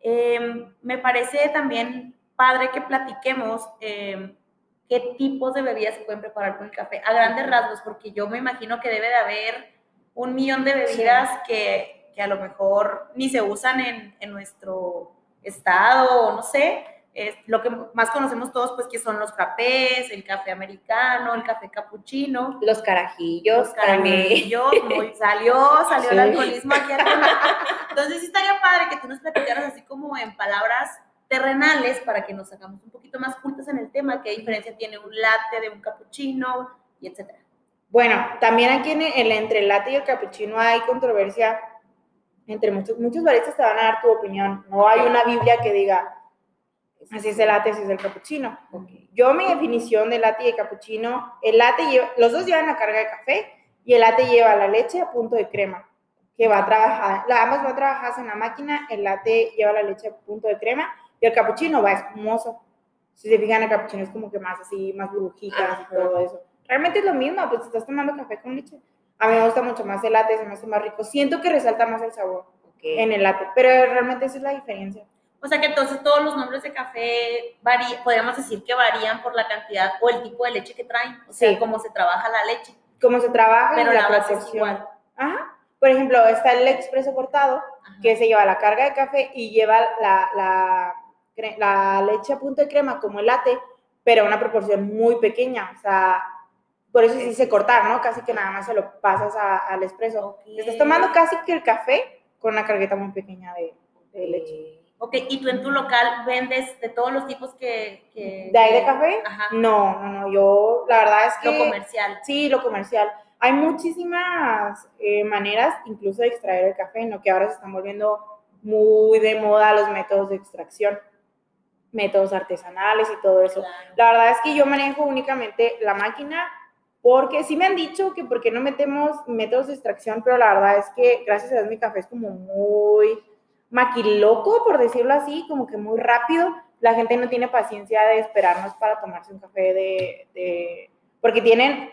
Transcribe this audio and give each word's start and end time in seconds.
Eh, 0.00 0.66
me 0.83 0.99
parece 0.99 1.49
también 1.50 2.16
padre 2.37 2.71
que 2.71 2.81
platiquemos 2.81 3.69
eh, 3.81 4.37
qué 4.88 5.14
tipos 5.19 5.55
de 5.55 5.62
bebidas 5.62 5.95
se 5.95 6.00
pueden 6.02 6.21
preparar 6.21 6.57
con 6.59 6.66
el 6.66 6.73
café, 6.73 7.02
a 7.05 7.12
grandes 7.12 7.47
rasgos, 7.47 7.81
porque 7.83 8.12
yo 8.12 8.28
me 8.28 8.38
imagino 8.38 8.81
que 8.81 8.88
debe 8.88 9.09
de 9.09 9.14
haber 9.14 9.75
un 10.14 10.35
millón 10.35 10.64
de 10.64 10.75
bebidas 10.75 11.40
que, 11.47 12.11
que 12.14 12.23
a 12.23 12.26
lo 12.26 12.37
mejor 12.37 13.11
ni 13.14 13.28
se 13.28 13.43
usan 13.43 13.81
en, 13.81 14.16
en 14.21 14.31
nuestro 14.33 15.12
estado, 15.43 16.28
o 16.28 16.33
no 16.37 16.43
sé, 16.43 16.85
es 17.14 17.35
lo 17.47 17.62
que 17.62 17.71
más 17.95 18.11
conocemos 18.11 18.52
todos, 18.52 18.73
pues 18.73 18.88
que 18.88 18.99
son 18.99 19.19
los 19.19 19.33
frappés, 19.33 20.11
el 20.11 20.23
café 20.23 20.50
americano, 20.52 21.35
el 21.35 21.43
café 21.45 21.71
capuchino, 21.71 22.59
Los 22.61 22.83
carajillos 22.83 23.59
los 23.59 23.75
carajillos, 23.75 24.73
muy 24.95 25.14
salió, 25.14 25.55
salió 25.88 26.11
el 26.11 26.16
Sí. 26.16 26.23
alcoholismo 26.23 26.75
aquí. 26.75 26.93
Entonces 27.88 28.21
sí 28.21 28.26
estaría 28.26 28.61
padre 28.61 28.88
que 28.90 28.99
tú 28.99 29.09
nos 29.09 29.19
platicaras 29.21 29.64
así 29.73 29.83
como 29.83 30.14
en 30.19 30.37
palabras 30.37 30.90
terrenales 31.28 32.00
para 32.00 32.25
que 32.25 32.33
nos 32.33 32.52
hagamos 32.52 32.83
un 32.85 32.90
poquito 32.90 33.18
más 33.18 33.37
cultas 33.37 33.68
en 33.68 33.78
el 33.78 33.90
tema, 33.90 34.23
qué 34.23 34.30
diferencia 34.30 34.76
tiene 34.76 34.99
un 34.99 35.14
latte 35.14 35.61
de 35.61 35.71
un 35.71 35.80
cappuccino 35.80 36.71
y 37.00 37.09
etcétera. 37.09 37.38
Bueno, 37.88 38.16
también 38.40 38.71
aquí 38.71 38.92
en 38.92 39.02
el, 39.02 39.33
entre 39.33 39.61
el 39.61 39.68
latte 39.68 39.92
y 39.92 39.97
el 39.97 40.04
cappuccino 40.04 40.59
hay 40.59 40.80
controversia 40.80 41.61
entre 42.47 42.71
muchos, 42.71 42.99
muchos 42.99 43.25
baristas 43.25 43.56
te 43.56 43.62
van 43.62 43.78
a 43.78 43.83
dar 43.83 44.00
tu 44.00 44.11
opinión. 44.11 44.64
No 44.68 44.87
hay 44.87 45.00
una 45.00 45.25
Biblia 45.25 45.59
que 45.61 45.73
diga 45.73 46.16
así 47.11 47.28
es 47.28 47.38
el 47.38 47.49
latte, 47.49 47.71
así 47.71 47.83
es 47.83 47.88
el 47.88 47.99
cappuccino. 47.99 48.59
Yo 49.12 49.35
mi 49.35 49.47
definición 49.47 50.11
de 50.11 50.18
latte 50.18 50.45
y 50.45 50.47
de 50.47 50.56
cappuccino, 50.56 51.38
el 51.42 51.59
latte 51.59 51.87
lleva, 51.90 52.11
los 52.16 52.33
dos 52.33 52.47
llevan 52.47 52.66
la 52.66 52.76
carga 52.76 52.99
de 52.99 53.06
café 53.06 53.52
y 53.85 53.95
el 53.95 54.00
latte 54.00 54.26
lleva 54.26 54.56
la 54.56 54.68
leche 54.68 55.00
a 55.00 55.11
punto 55.11 55.37
de 55.37 55.49
crema, 55.49 55.88
que 56.37 56.49
va 56.49 56.59
a 56.59 56.66
trabajar, 56.66 57.25
la, 57.28 57.42
ambas 57.42 57.62
van 57.62 57.76
trabajadas 57.76 58.18
en 58.18 58.26
la 58.26 58.35
máquina, 58.35 58.87
el 58.90 59.04
latte 59.04 59.52
lleva 59.56 59.73
la 59.73 59.83
leche 59.83 60.09
a 60.09 60.16
punto 60.16 60.49
de 60.49 60.59
crema 60.59 60.95
y 61.26 61.28
el 61.28 61.35
cappuccino 61.35 61.83
va 61.83 61.92
espumoso. 61.92 62.62
Si 63.14 63.28
se 63.28 63.38
fijan, 63.38 63.62
el 63.62 63.68
cappuccino 63.68 64.02
es 64.04 64.11
como 64.11 64.30
que 64.30 64.38
más 64.38 64.61
así, 64.61 64.92
más 64.92 65.11
burbujitas 65.11 65.80
y 65.83 65.95
todo 65.95 66.18
eso. 66.21 66.40
Realmente 66.68 66.99
es 67.00 67.04
lo 67.04 67.14
mismo, 67.14 67.49
pues 67.49 67.62
estás 67.62 67.85
tomando 67.87 68.14
café 68.16 68.40
con 68.40 68.54
leche. 68.54 68.78
A 69.18 69.28
mí 69.28 69.35
me 69.35 69.45
gusta 69.45 69.62
mucho 69.62 69.85
más 69.85 70.04
el 70.04 70.12
latte, 70.12 70.37
se 70.38 70.45
me 70.45 70.52
hace 70.54 70.66
más 70.66 70.83
rico. 70.83 71.02
Siento 71.02 71.40
que 71.40 71.49
resalta 71.50 71.87
más 71.87 72.02
el 72.02 72.12
sabor 72.12 72.47
Ok. 72.68 72.80
en 72.83 73.12
el 73.12 73.23
latte, 73.23 73.47
pero 73.54 73.68
realmente 73.92 74.26
esa 74.26 74.37
es 74.37 74.42
la 74.42 74.50
diferencia. 74.50 75.04
O 75.42 75.49
sea 75.49 75.61
que 75.61 75.66
entonces 75.66 76.02
todos 76.02 76.23
los 76.25 76.37
nombres 76.37 76.62
de 76.62 76.73
café 76.73 77.56
varían, 77.62 78.02
podríamos 78.04 78.37
decir 78.37 78.62
que 78.64 78.75
varían 78.75 79.23
por 79.23 79.35
la 79.35 79.47
cantidad 79.47 79.92
o 80.00 80.09
el 80.11 80.23
tipo 80.23 80.45
de 80.45 80.50
leche 80.50 80.75
que 80.75 80.85
traen, 80.85 81.18
o 81.28 81.33
sea, 81.33 81.50
Sí. 81.50 81.59
cómo 81.59 81.78
se 81.78 81.90
trabaja 81.90 82.28
la 82.28 82.45
leche, 82.45 82.75
Cómo 83.00 83.21
se 83.21 83.28
trabaja 83.28 83.73
pero 83.75 83.92
la 83.92 84.09
base 84.09 84.35
es 84.35 84.54
igual. 84.54 84.87
Ajá. 85.16 85.56
Por 85.78 85.90
ejemplo, 85.90 86.18
está 86.26 86.52
el 86.52 86.66
expreso 86.68 87.14
cortado, 87.14 87.56
Ajá. 87.59 87.95
que 88.02 88.16
se 88.16 88.26
lleva 88.26 88.45
la 88.45 88.59
carga 88.59 88.85
de 88.85 88.95
café 88.95 89.30
y 89.35 89.50
lleva 89.50 89.80
la, 90.00 90.30
la, 90.35 90.95
la 91.59 92.02
leche 92.02 92.33
a 92.33 92.38
punto 92.38 92.62
de 92.62 92.69
crema 92.69 92.99
como 93.00 93.21
el 93.21 93.26
latte, 93.26 93.59
pero 94.02 94.23
a 94.23 94.26
una 94.26 94.38
proporción 94.40 94.95
muy 94.97 95.16
pequeña. 95.16 95.73
O 95.76 95.81
sea, 95.81 96.23
por 96.93 97.05
eso 97.05 97.14
se 97.14 97.25
dice 97.26 97.49
cortar, 97.49 97.85
¿no? 97.90 98.00
Casi 98.00 98.23
que 98.23 98.33
nada 98.33 98.50
más 98.50 98.66
se 98.66 98.75
lo 98.75 99.00
pasas 99.00 99.37
a- 99.37 99.59
al. 99.69 99.81
Te 99.81 100.07
Estás 100.61 100.78
tomando 100.78 101.12
casi 101.12 101.37
que 101.45 101.52
el 101.52 101.62
café 101.62 102.23
con 102.38 102.55
una 102.55 102.64
cargueta 102.64 102.97
muy 102.97 103.12
pequeña 103.12 103.52
de, 103.55 103.75
de 104.12 104.26
leche. 104.28 104.73
Ok, 104.99 105.14
y 105.28 105.43
tú 105.43 105.49
en 105.50 105.62
tu 105.62 105.71
local 105.71 106.25
vendes 106.25 106.81
de 106.81 106.88
todos 106.88 107.12
los 107.12 107.26
tipos 107.26 107.52
que... 107.57 108.09
que 108.14 108.49
¿De 108.50 108.59
ahí 108.59 108.73
de 108.73 108.85
café? 108.85 109.23
Ajá, 109.26 109.49
No, 109.52 110.00
no, 110.00 110.09
no. 110.09 110.33
Yo, 110.33 110.87
la 110.88 110.99
verdad 111.00 111.26
es 111.26 111.35
que... 111.43 111.50
lo 111.59 111.64
comercial. 111.64 112.19
Sí, 112.23 112.49
lo 112.49 112.62
comercial. 112.62 113.12
Hay 113.38 113.52
muchísimas 113.52 114.88
eh, 114.99 115.23
maneras 115.25 115.75
incluso 115.85 116.23
de 116.23 116.28
extraer 116.28 116.64
el 116.66 116.76
café, 116.76 117.05
¿no? 117.05 117.21
Que 117.21 117.31
ahora 117.31 117.49
se 117.49 117.55
están 117.57 117.73
volviendo 117.75 118.25
muy 118.62 119.19
de 119.19 119.38
moda 119.40 119.75
los 119.75 119.90
métodos 119.90 120.31
de 120.31 120.37
extracción, 120.37 120.99
métodos 121.97 122.33
artesanales 122.33 123.09
y 123.11 123.21
todo 123.23 123.43
eso. 123.43 123.61
Claro. 123.62 123.75
La 123.97 124.12
verdad 124.12 124.31
es 124.31 124.38
que 124.45 124.55
yo 124.55 124.65
manejo 124.67 125.03
únicamente 125.03 125.76
la 125.81 125.95
máquina 125.95 126.47
porque 127.03 127.43
sí 127.45 127.57
me 127.57 127.67
han 127.67 127.75
dicho 127.76 128.12
que 128.15 128.25
por 128.25 128.41
qué 128.41 128.50
no 128.50 128.61
metemos 128.61 129.17
métodos 129.26 129.67
de 129.69 129.73
extracción, 129.75 130.23
pero 130.25 130.37
la 130.38 130.55
verdad 130.55 130.79
es 130.79 130.87
que 130.97 131.23
gracias 131.26 131.50
a 131.53 131.57
Dios 131.57 131.69
mi 131.69 131.79
café 131.79 132.00
es 132.00 132.07
como 132.07 132.31
muy 132.31 133.19
maquiloco, 133.71 134.65
por 134.65 134.79
decirlo 134.79 135.15
así, 135.15 135.45
como 135.49 135.67
que 135.67 135.76
muy 135.76 135.99
rápido. 135.99 136.49
La 136.81 136.95
gente 136.95 137.17
no 137.17 137.29
tiene 137.29 137.49
paciencia 137.49 138.03
de 138.03 138.19
esperarnos 138.21 138.75
para 138.75 139.00
tomarse 139.00 139.33
un 139.33 139.38
café 139.41 139.73
de, 139.75 140.29
de- 140.35 140.91
porque 141.21 141.41
tienen, 141.43 141.91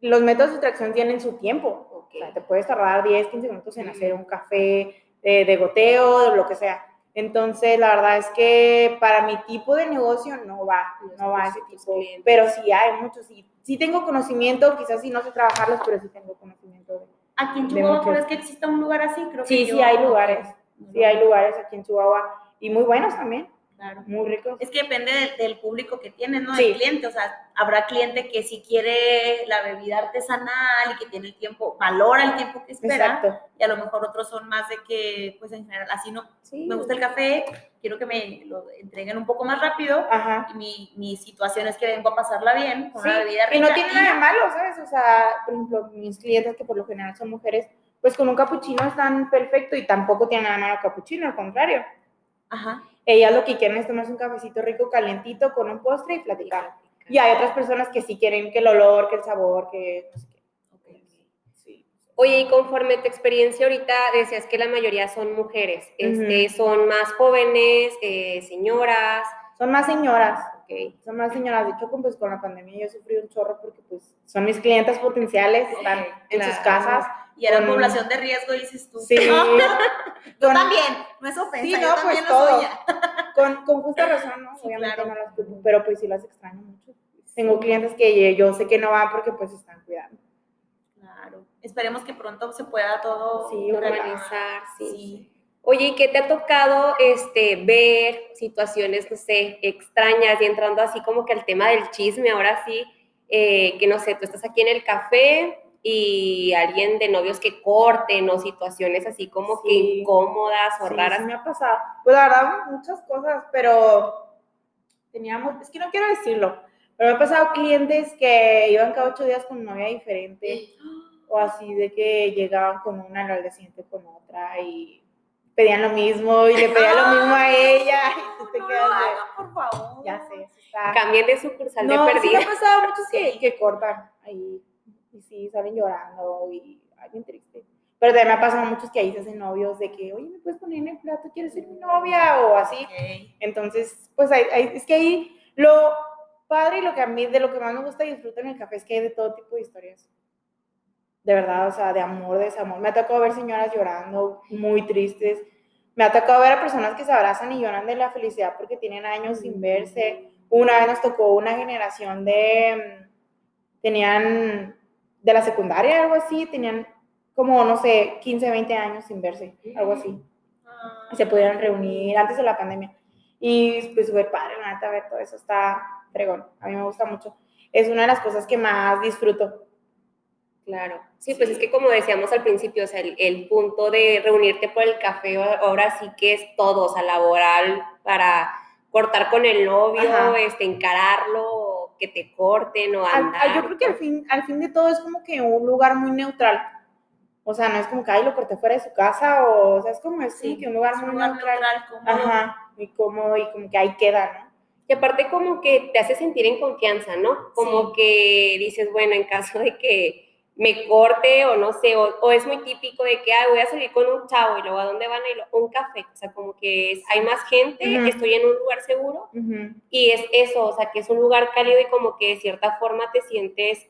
los 0.00 0.20
métodos 0.22 0.50
de 0.50 0.56
extracción 0.56 0.92
tienen 0.92 1.20
su 1.20 1.38
tiempo. 1.38 1.88
O 1.92 2.08
sea, 2.18 2.32
te 2.32 2.40
puedes 2.40 2.66
tardar 2.66 3.02
10, 3.04 3.28
15 3.28 3.48
minutos 3.48 3.76
en 3.78 3.88
hacer 3.88 4.12
un 4.12 4.24
café 4.24 5.02
de, 5.22 5.44
de 5.44 5.56
goteo, 5.56 6.34
lo 6.36 6.46
que 6.46 6.54
sea. 6.54 6.84
Entonces, 7.14 7.78
la 7.78 7.94
verdad 7.94 8.16
es 8.18 8.26
que 8.30 8.96
para 9.00 9.26
mi 9.26 9.36
tipo 9.44 9.76
de 9.76 9.86
negocio 9.86 10.36
no 10.46 10.64
va, 10.64 10.82
No 11.18 11.26
no 11.26 11.32
va 11.32 11.44
es 11.44 11.50
ese 11.56 11.60
tipo. 11.70 11.94
clientes. 11.94 12.22
Pero 12.24 12.48
sí 12.48 12.72
hay 12.72 13.00
muchos, 13.02 13.26
sí, 13.26 13.44
sí 13.62 13.76
tengo 13.76 14.04
conocimiento, 14.04 14.76
quizás 14.78 15.00
sí 15.02 15.10
no 15.10 15.20
sé 15.22 15.30
trabajarlos, 15.30 15.80
pero 15.84 16.00
sí 16.00 16.08
tengo 16.08 16.34
conocimiento. 16.34 16.94
de- 16.94 17.06
Aquí 17.36 17.60
en 17.60 17.68
Chihuahua. 17.68 18.02
¿crees 18.02 18.26
que 18.26 18.34
exista 18.34 18.66
un 18.68 18.80
lugar 18.80 19.02
así? 19.02 19.22
Creo 19.30 19.42
que 19.44 19.48
Sí, 19.48 19.66
yo- 19.66 19.76
sí 19.76 19.82
hay 19.82 19.98
lugares, 19.98 20.46
No, 20.78 20.92
sí 20.92 21.04
hay 21.04 21.22
lugares 21.22 21.56
aquí 21.58 21.76
en 21.76 21.82
Chihuahua 21.84 22.52
y 22.60 22.70
muy 22.70 22.82
buenos 22.84 23.14
también, 23.14 23.48
Claro. 23.82 24.04
muy 24.06 24.28
ricos. 24.28 24.56
Es 24.60 24.70
que 24.70 24.82
depende 24.82 25.10
del, 25.12 25.36
del 25.38 25.58
público 25.58 25.98
que 25.98 26.10
tienes, 26.12 26.42
¿no? 26.42 26.54
Sí. 26.54 26.62
Del 26.68 26.74
cliente. 26.74 27.06
O 27.08 27.10
sea, 27.10 27.50
habrá 27.56 27.86
cliente 27.86 28.28
que 28.28 28.44
si 28.44 28.62
quiere 28.62 29.44
la 29.48 29.60
bebida 29.62 29.98
artesanal 29.98 30.92
y 30.94 30.98
que 30.98 31.06
tiene 31.10 31.26
el 31.26 31.34
tiempo, 31.34 31.76
valora 31.80 32.22
el 32.24 32.36
tiempo 32.36 32.64
que 32.64 32.72
espera. 32.72 32.94
Exacto. 33.06 33.40
Y 33.58 33.64
a 33.64 33.68
lo 33.68 33.76
mejor 33.76 34.04
otros 34.06 34.28
son 34.28 34.48
más 34.48 34.68
de 34.68 34.76
que, 34.86 35.36
pues 35.40 35.50
en 35.50 35.64
general, 35.64 35.88
así 35.90 36.12
no. 36.12 36.24
Sí. 36.42 36.66
Me 36.68 36.76
gusta 36.76 36.94
el 36.94 37.00
café, 37.00 37.44
quiero 37.80 37.98
que 37.98 38.06
me 38.06 38.42
lo 38.46 38.66
entreguen 38.80 39.16
un 39.16 39.26
poco 39.26 39.44
más 39.44 39.60
rápido. 39.60 40.06
Ajá. 40.10 40.46
Y 40.52 40.54
mi, 40.56 40.92
mi 40.96 41.16
situación 41.16 41.66
es 41.66 41.76
que 41.76 41.86
vengo 41.86 42.10
a 42.10 42.14
pasarla 42.14 42.54
bien 42.54 42.90
con 42.90 43.02
Sí, 43.02 43.08
una 43.08 43.18
bebida 43.18 43.46
rica. 43.46 43.56
y 43.56 43.60
no 43.60 43.74
tiene 43.74 43.92
nada 43.92 44.14
de 44.14 44.20
malo, 44.20 44.40
¿sabes? 44.52 44.78
O 44.78 44.86
sea, 44.86 45.24
por 45.44 45.54
ejemplo, 45.54 45.90
mis 45.92 46.18
clientes 46.18 46.54
que 46.56 46.64
por 46.64 46.76
lo 46.76 46.84
general 46.86 47.16
son 47.16 47.30
mujeres, 47.30 47.66
pues 48.00 48.16
con 48.16 48.28
un 48.28 48.36
capuchino 48.36 48.86
están 48.86 49.28
perfecto 49.30 49.74
y 49.76 49.86
tampoco 49.86 50.28
tiene 50.28 50.44
nada 50.44 50.58
malo 50.58 50.78
capuchino, 50.82 51.26
al 51.26 51.34
contrario. 51.36 51.84
Ajá. 52.52 52.82
Ellas 53.06 53.34
lo 53.34 53.44
que 53.44 53.56
quieren 53.56 53.78
es 53.78 53.86
tomarse 53.86 54.12
un 54.12 54.18
cafecito 54.18 54.60
rico, 54.60 54.90
calientito, 54.90 55.54
con 55.54 55.70
un 55.70 55.82
postre 55.82 56.16
y 56.16 56.18
platicar. 56.20 56.74
Y 57.08 57.18
hay 57.18 57.34
otras 57.34 57.52
personas 57.52 57.88
que 57.88 58.02
sí 58.02 58.18
quieren 58.18 58.52
que 58.52 58.58
el 58.58 58.66
olor, 58.66 59.08
que 59.08 59.16
el 59.16 59.24
sabor, 59.24 59.70
que 59.72 60.10
no 60.14 60.20
sé 60.20 60.28
qué. 60.86 61.02
Sí. 61.54 61.86
Oye, 62.14 62.40
y 62.40 62.48
conforme 62.48 62.98
tu 62.98 63.08
experiencia 63.08 63.66
ahorita 63.66 63.94
decías 64.14 64.46
que 64.46 64.58
la 64.58 64.68
mayoría 64.68 65.08
son 65.08 65.34
mujeres, 65.34 65.88
este, 65.96 66.50
son 66.50 66.86
más 66.86 67.12
jóvenes, 67.14 67.94
eh, 68.02 68.42
señoras, 68.42 69.26
Son 69.58 69.70
más 69.70 69.86
señoras, 69.86 70.40
son 71.04 71.16
más 71.16 71.32
señoras. 71.32 71.66
De 71.66 71.72
hecho, 71.72 71.88
con, 71.88 72.02
pues 72.02 72.16
con 72.16 72.30
la 72.30 72.40
pandemia 72.40 72.80
yo 72.80 72.88
sufrí 72.88 73.16
un 73.16 73.28
chorro 73.28 73.58
porque 73.62 73.80
pues 73.88 74.14
son 74.26 74.44
mis 74.44 74.58
clientes 74.58 74.98
potenciales, 74.98 75.68
están 75.70 76.04
en 76.30 76.42
sus 76.42 76.56
casas. 76.58 77.06
Y 77.36 77.46
era 77.46 77.58
Con- 77.58 77.68
población 77.68 78.08
de 78.08 78.16
riesgo, 78.16 78.52
dices 78.52 78.90
tú. 78.90 78.98
Sí. 79.00 79.16
Yo 80.40 80.48
Con- 80.48 80.54
también, 80.54 80.84
no 81.20 81.28
es 81.28 81.36
ofensa, 81.38 81.64
Sí, 81.64 81.72
yo 81.72 81.80
no, 81.88 81.94
también 81.94 82.24
pues 82.24 82.28
lo 82.30 82.36
todo. 82.36 82.48
soy 82.48 82.62
ya. 82.62 82.80
Con, 83.34 83.64
con 83.64 83.82
justa 83.82 84.06
razón, 84.06 84.44
¿no? 84.44 84.54
Sí, 84.56 84.66
Obviamente 84.66 84.94
claro. 84.96 85.08
no 85.08 85.14
las 85.16 85.32
culpo, 85.34 85.60
pero 85.64 85.84
pues 85.84 85.98
sí 86.00 86.06
las 86.06 86.22
extraño 86.22 86.60
mucho. 86.60 86.92
Tengo 87.34 87.58
clientes 87.58 87.94
que 87.94 88.34
yo 88.36 88.52
sé 88.52 88.66
que 88.68 88.76
no 88.78 88.90
van 88.90 89.10
porque 89.10 89.32
pues 89.32 89.52
están 89.52 89.82
cuidando. 89.86 90.18
Claro. 91.00 91.46
Esperemos 91.62 92.02
que 92.04 92.12
pronto 92.12 92.52
se 92.52 92.64
pueda 92.64 93.00
todo 93.00 93.48
Sí, 93.50 93.72
Normalizar, 93.72 94.62
sí. 94.78 94.86
Sí. 94.90 95.32
Oye, 95.62 95.86
¿y 95.86 95.94
qué 95.94 96.08
te 96.08 96.18
ha 96.18 96.28
tocado 96.28 96.94
este, 96.98 97.56
ver 97.64 98.20
situaciones, 98.34 99.10
no 99.10 99.16
sé, 99.16 99.58
extrañas 99.62 100.40
y 100.40 100.44
entrando 100.44 100.82
así 100.82 101.00
como 101.02 101.24
que 101.24 101.32
al 101.32 101.44
tema 101.44 101.68
del 101.70 101.88
chisme, 101.90 102.30
ahora 102.30 102.64
sí, 102.66 102.84
eh, 103.28 103.78
que 103.78 103.86
no 103.86 103.98
sé, 104.00 104.14
tú 104.16 104.24
estás 104.24 104.44
aquí 104.44 104.60
en 104.60 104.68
el 104.68 104.84
café 104.84 105.61
y 105.84 106.54
alguien 106.54 106.98
de 107.00 107.08
novios 107.08 107.40
que 107.40 107.60
corten 107.60 108.30
o 108.30 108.38
situaciones 108.38 109.04
así 109.06 109.28
como 109.28 109.60
que 109.62 109.70
Sí. 109.70 110.00
incómodas 110.00 110.74
o 110.80 110.86
Sí, 110.88 110.94
raras? 110.94 111.18
sí 111.18 111.24
me 111.24 111.34
ha 111.34 111.42
pasado. 111.44 111.78
Pues 112.04 112.14
la 112.14 112.22
verdad, 112.28 112.52
muchas 112.70 113.00
cosas, 113.02 113.44
pero 113.50 114.14
teníamos, 115.10 115.60
es 115.60 115.70
que 115.70 115.78
no 115.78 115.90
quiero 115.90 116.06
decirlo, 116.08 116.56
pero 116.96 117.10
me 117.10 117.16
ha 117.16 117.18
pasado 117.18 117.50
clientes 117.52 118.12
que 118.18 118.68
iban 118.70 118.92
cada 118.92 119.08
ocho 119.10 119.24
días 119.24 119.44
con 119.46 119.58
una 119.58 119.72
novia 119.72 119.88
diferente 119.88 120.70
o 121.28 121.38
así 121.38 121.74
de 121.74 121.92
que 121.92 122.30
llegaban 122.32 122.78
con 122.80 123.00
una 123.00 123.26
y 123.26 123.30
al 123.30 123.42
día 123.42 123.50
siguiente 123.50 123.84
con 123.90 124.06
otra 124.06 124.60
y 124.60 125.02
pedían 125.54 125.82
lo 125.82 125.88
mismo 125.90 126.46
y 126.48 126.56
le 126.56 126.68
pedían 126.68 126.96
lo 126.96 127.06
mismo 127.18 127.34
a 127.34 127.50
ella 127.56 128.00
y 128.16 128.38
tú 128.38 128.50
te 128.52 128.58
no 128.60 128.68
quedas 128.68 128.86
lo 128.88 128.94
hagan, 128.94 129.16
por 129.36 129.52
favor. 129.52 130.04
ya 130.04 130.20
sé, 130.28 130.48
está... 130.64 130.92
Cambien 130.94 131.26
de 131.26 131.40
sucursal 131.40 131.86
No, 131.86 132.04
de 132.06 132.12
sí 132.12 132.14
me 132.16 132.20
perdida. 132.20 132.38
ha 132.38 132.44
pasado 132.54 132.80
muchos 132.82 133.08
que, 133.10 133.38
que 133.40 133.58
cortan 133.58 134.10
ahí 134.24 134.62
y 135.12 135.20
sí, 135.22 135.48
salen 135.50 135.74
llorando 135.74 136.48
y 136.52 136.80
ay, 136.98 137.10
bien 137.10 137.24
triste. 137.24 137.64
Pero 137.98 138.14
también 138.14 138.28
me 138.28 138.34
ha 138.34 138.40
pasado 138.40 138.64
muchos 138.64 138.90
que 138.90 138.98
ahí 138.98 139.12
se 139.12 139.20
hacen 139.20 139.38
novios 139.38 139.78
de 139.78 139.92
que, 139.92 140.12
oye, 140.12 140.28
¿me 140.28 140.38
puedes 140.40 140.58
poner 140.58 140.78
en 140.78 140.88
el 140.88 140.98
plato? 140.98 141.30
¿Quieres 141.32 141.52
ser 141.54 141.66
mi 141.66 141.76
novia? 141.76 142.40
O 142.46 142.56
así. 142.56 142.76
Entonces, 143.40 144.10
pues 144.16 144.32
hay- 144.32 144.46
hay- 144.52 144.70
es 144.74 144.84
que 144.84 144.94
ahí 144.94 145.40
lo 145.54 145.92
padre 146.48 146.78
y 146.78 146.80
lo 146.82 146.94
que 146.94 147.00
a 147.00 147.06
mí, 147.06 147.26
de 147.26 147.38
lo 147.40 147.52
que 147.52 147.60
más 147.60 147.72
me 147.72 147.84
gusta 147.84 148.04
y 148.04 148.10
disfruto 148.12 148.40
en 148.40 148.48
el 148.48 148.58
café 148.58 148.76
es 148.76 148.84
que 148.84 148.94
hay 148.94 149.00
de 149.02 149.10
todo 149.10 149.34
tipo 149.34 149.54
de 149.54 149.62
historias. 149.62 150.08
De 151.22 151.34
verdad, 151.34 151.68
o 151.68 151.72
sea, 151.72 151.92
de 151.92 152.00
amor, 152.00 152.38
de 152.38 152.46
desamor. 152.46 152.80
Me 152.80 152.88
ha 152.88 152.94
tocado 152.94 153.20
ver 153.20 153.32
señoras 153.32 153.72
llorando, 153.72 154.42
muy 154.50 154.84
tristes. 154.86 155.40
Me 155.94 156.02
ha 156.04 156.10
tocado 156.10 156.40
ver 156.40 156.52
a 156.52 156.60
personas 156.60 156.94
que 156.96 157.04
se 157.04 157.12
abrazan 157.12 157.52
y 157.52 157.60
lloran 157.60 157.86
de 157.86 157.94
la 157.94 158.10
felicidad 158.10 158.54
porque 158.58 158.76
tienen 158.76 159.06
años 159.06 159.38
sin 159.38 159.60
verse. 159.60 160.30
Una 160.50 160.78
vez 160.78 160.88
nos 160.88 161.00
tocó 161.00 161.34
una 161.34 161.52
generación 161.54 162.24
de, 162.24 163.06
mm, 163.06 163.80
tenían, 163.82 164.76
de 165.22 165.32
la 165.32 165.42
secundaria, 165.42 166.02
algo 166.02 166.14
así, 166.14 166.46
tenían 166.46 166.86
como, 167.34 167.64
no 167.64 167.76
sé, 167.76 168.18
15, 168.20 168.50
20 168.50 168.74
años 168.74 169.04
sin 169.04 169.22
verse, 169.22 169.56
algo 169.76 169.92
así 169.92 170.22
se 171.16 171.26
pudieron 171.26 171.58
reunir 171.58 172.16
antes 172.16 172.36
de 172.36 172.42
la 172.42 172.56
pandemia. 172.56 172.92
Y 173.40 173.88
pues 173.94 174.06
súper 174.06 174.30
padre, 174.30 174.54
la 174.60 174.74
neta, 174.74 174.88
ver 174.88 175.08
todo 175.08 175.18
eso 175.18 175.36
está 175.36 175.82
fregón. 176.12 176.44
A 176.60 176.68
mí 176.68 176.76
me 176.76 176.84
gusta 176.84 177.04
mucho. 177.04 177.36
Es 177.72 177.88
una 177.88 178.02
de 178.02 178.08
las 178.08 178.20
cosas 178.20 178.46
que 178.46 178.56
más 178.56 179.00
disfruto. 179.00 179.66
Claro. 180.64 181.00
Sí, 181.18 181.34
pues 181.34 181.50
es 181.50 181.58
que 181.58 181.70
como 181.70 181.88
decíamos 181.88 182.32
al 182.32 182.42
principio, 182.42 182.84
o 182.84 182.86
sea, 182.86 183.00
el, 183.00 183.16
el 183.18 183.48
punto 183.48 183.90
de 183.90 184.20
reunirte 184.24 184.68
por 184.68 184.84
el 184.84 184.98
café 184.98 185.36
ahora 185.36 185.98
sí 185.98 186.08
que 186.16 186.34
es 186.34 186.56
todo, 186.56 186.84
o 186.84 186.88
sea, 186.94 187.02
laboral 187.02 187.82
para 188.04 188.52
cortar 188.90 189.28
con 189.30 189.44
el 189.44 189.64
novio, 189.64 190.08
Ajá. 190.08 190.38
este, 190.38 190.64
encararlo, 190.64 191.61
que 192.02 192.08
te 192.08 192.32
corten 192.34 192.96
o 192.96 193.06
andar. 193.06 193.48
al- 193.48 193.54
yo 193.54 193.64
creo 193.64 193.78
que 193.78 193.84
al 193.86 193.94
fin, 193.94 194.26
al 194.28 194.42
fin 194.42 194.58
de 194.60 194.68
todo 194.68 194.88
es 194.88 194.98
como 195.00 195.22
que 195.22 195.40
un 195.40 195.64
lugar 195.66 195.94
muy 195.94 196.10
neutral. 196.10 196.60
O 197.44 197.54
sea, 197.54 197.68
no 197.68 197.76
es 197.78 197.86
como 197.86 198.02
que, 198.04 198.10
ay, 198.10 198.24
lo 198.24 198.34
corté 198.34 198.56
fuera 198.56 198.74
de 198.76 198.80
su 198.80 198.92
casa, 198.92 199.44
o, 199.48 199.76
o 199.76 199.82
sea, 199.82 199.92
es 199.92 200.00
como, 200.00 200.22
es 200.22 200.34
como 200.34 200.42
Sí, 200.54 200.58
que 200.58 200.66
un 200.68 200.74
lugar 200.74 200.94
es 200.94 200.98
un 201.00 201.04
muy 201.06 201.12
lugar 201.14 201.30
neutral. 201.30 201.60
neutral, 201.60 201.84
cómodo. 201.90 202.24
Ajá, 202.26 202.56
muy 202.76 202.86
cómodo 202.88 203.36
y 203.36 203.50
como 203.52 203.70
que 203.70 203.78
ahí 203.78 203.96
queda, 203.96 204.32
¿no? 204.46 204.52
Y 204.88 204.92
aparte 204.94 205.28
como 205.28 205.60
que 205.60 205.90
te 205.92 205.98
hace 206.00 206.14
sentir 206.16 206.44
en 206.46 206.60
confianza, 206.60 207.16
¿no? 207.16 207.52
Como 207.54 207.92
que 207.92 208.56
dices, 208.58 208.88
bueno, 208.92 209.14
en 209.14 209.24
caso 209.24 209.58
de 209.60 209.78
que 209.78 210.31
me 210.64 210.86
corte 210.86 211.44
o 211.46 211.56
no 211.56 211.72
sé, 211.72 211.96
o, 211.96 212.04
o 212.20 212.30
es 212.30 212.46
muy 212.46 212.58
típico 212.58 213.02
de 213.02 213.20
que, 213.22 213.32
ay, 213.32 213.46
voy 213.50 213.58
a 213.58 213.66
salir 213.66 213.90
con 213.92 214.06
un 214.06 214.28
chavo 214.28 214.58
y 214.58 214.62
luego 214.62 214.78
a 214.78 214.84
dónde 214.84 215.08
van 215.08 215.20
a 215.22 215.28
ir, 215.30 215.42
un 215.50 215.68
café, 215.68 216.02
o 216.12 216.16
sea, 216.16 216.32
como 216.32 216.54
que 216.56 216.92
es- 216.92 217.04
hay 217.10 217.20
más 217.22 217.40
gente, 217.48 217.84
estoy 218.08 218.34
en 218.34 218.46
un 218.46 218.54
lugar 218.60 218.80
seguro 218.82 219.28
y 219.90 220.10
es 220.12 220.24
eso, 220.32 220.64
o 220.66 220.72
sea, 220.76 220.90
que 220.92 221.00
es 221.00 221.10
un 221.10 221.18
lugar 221.18 221.50
cálido 221.52 221.80
y 221.80 221.86
como 221.86 222.16
que 222.16 222.28
de 222.34 222.40
cierta 222.40 222.76
forma 222.78 223.10
te 223.12 223.22
sientes 223.22 223.88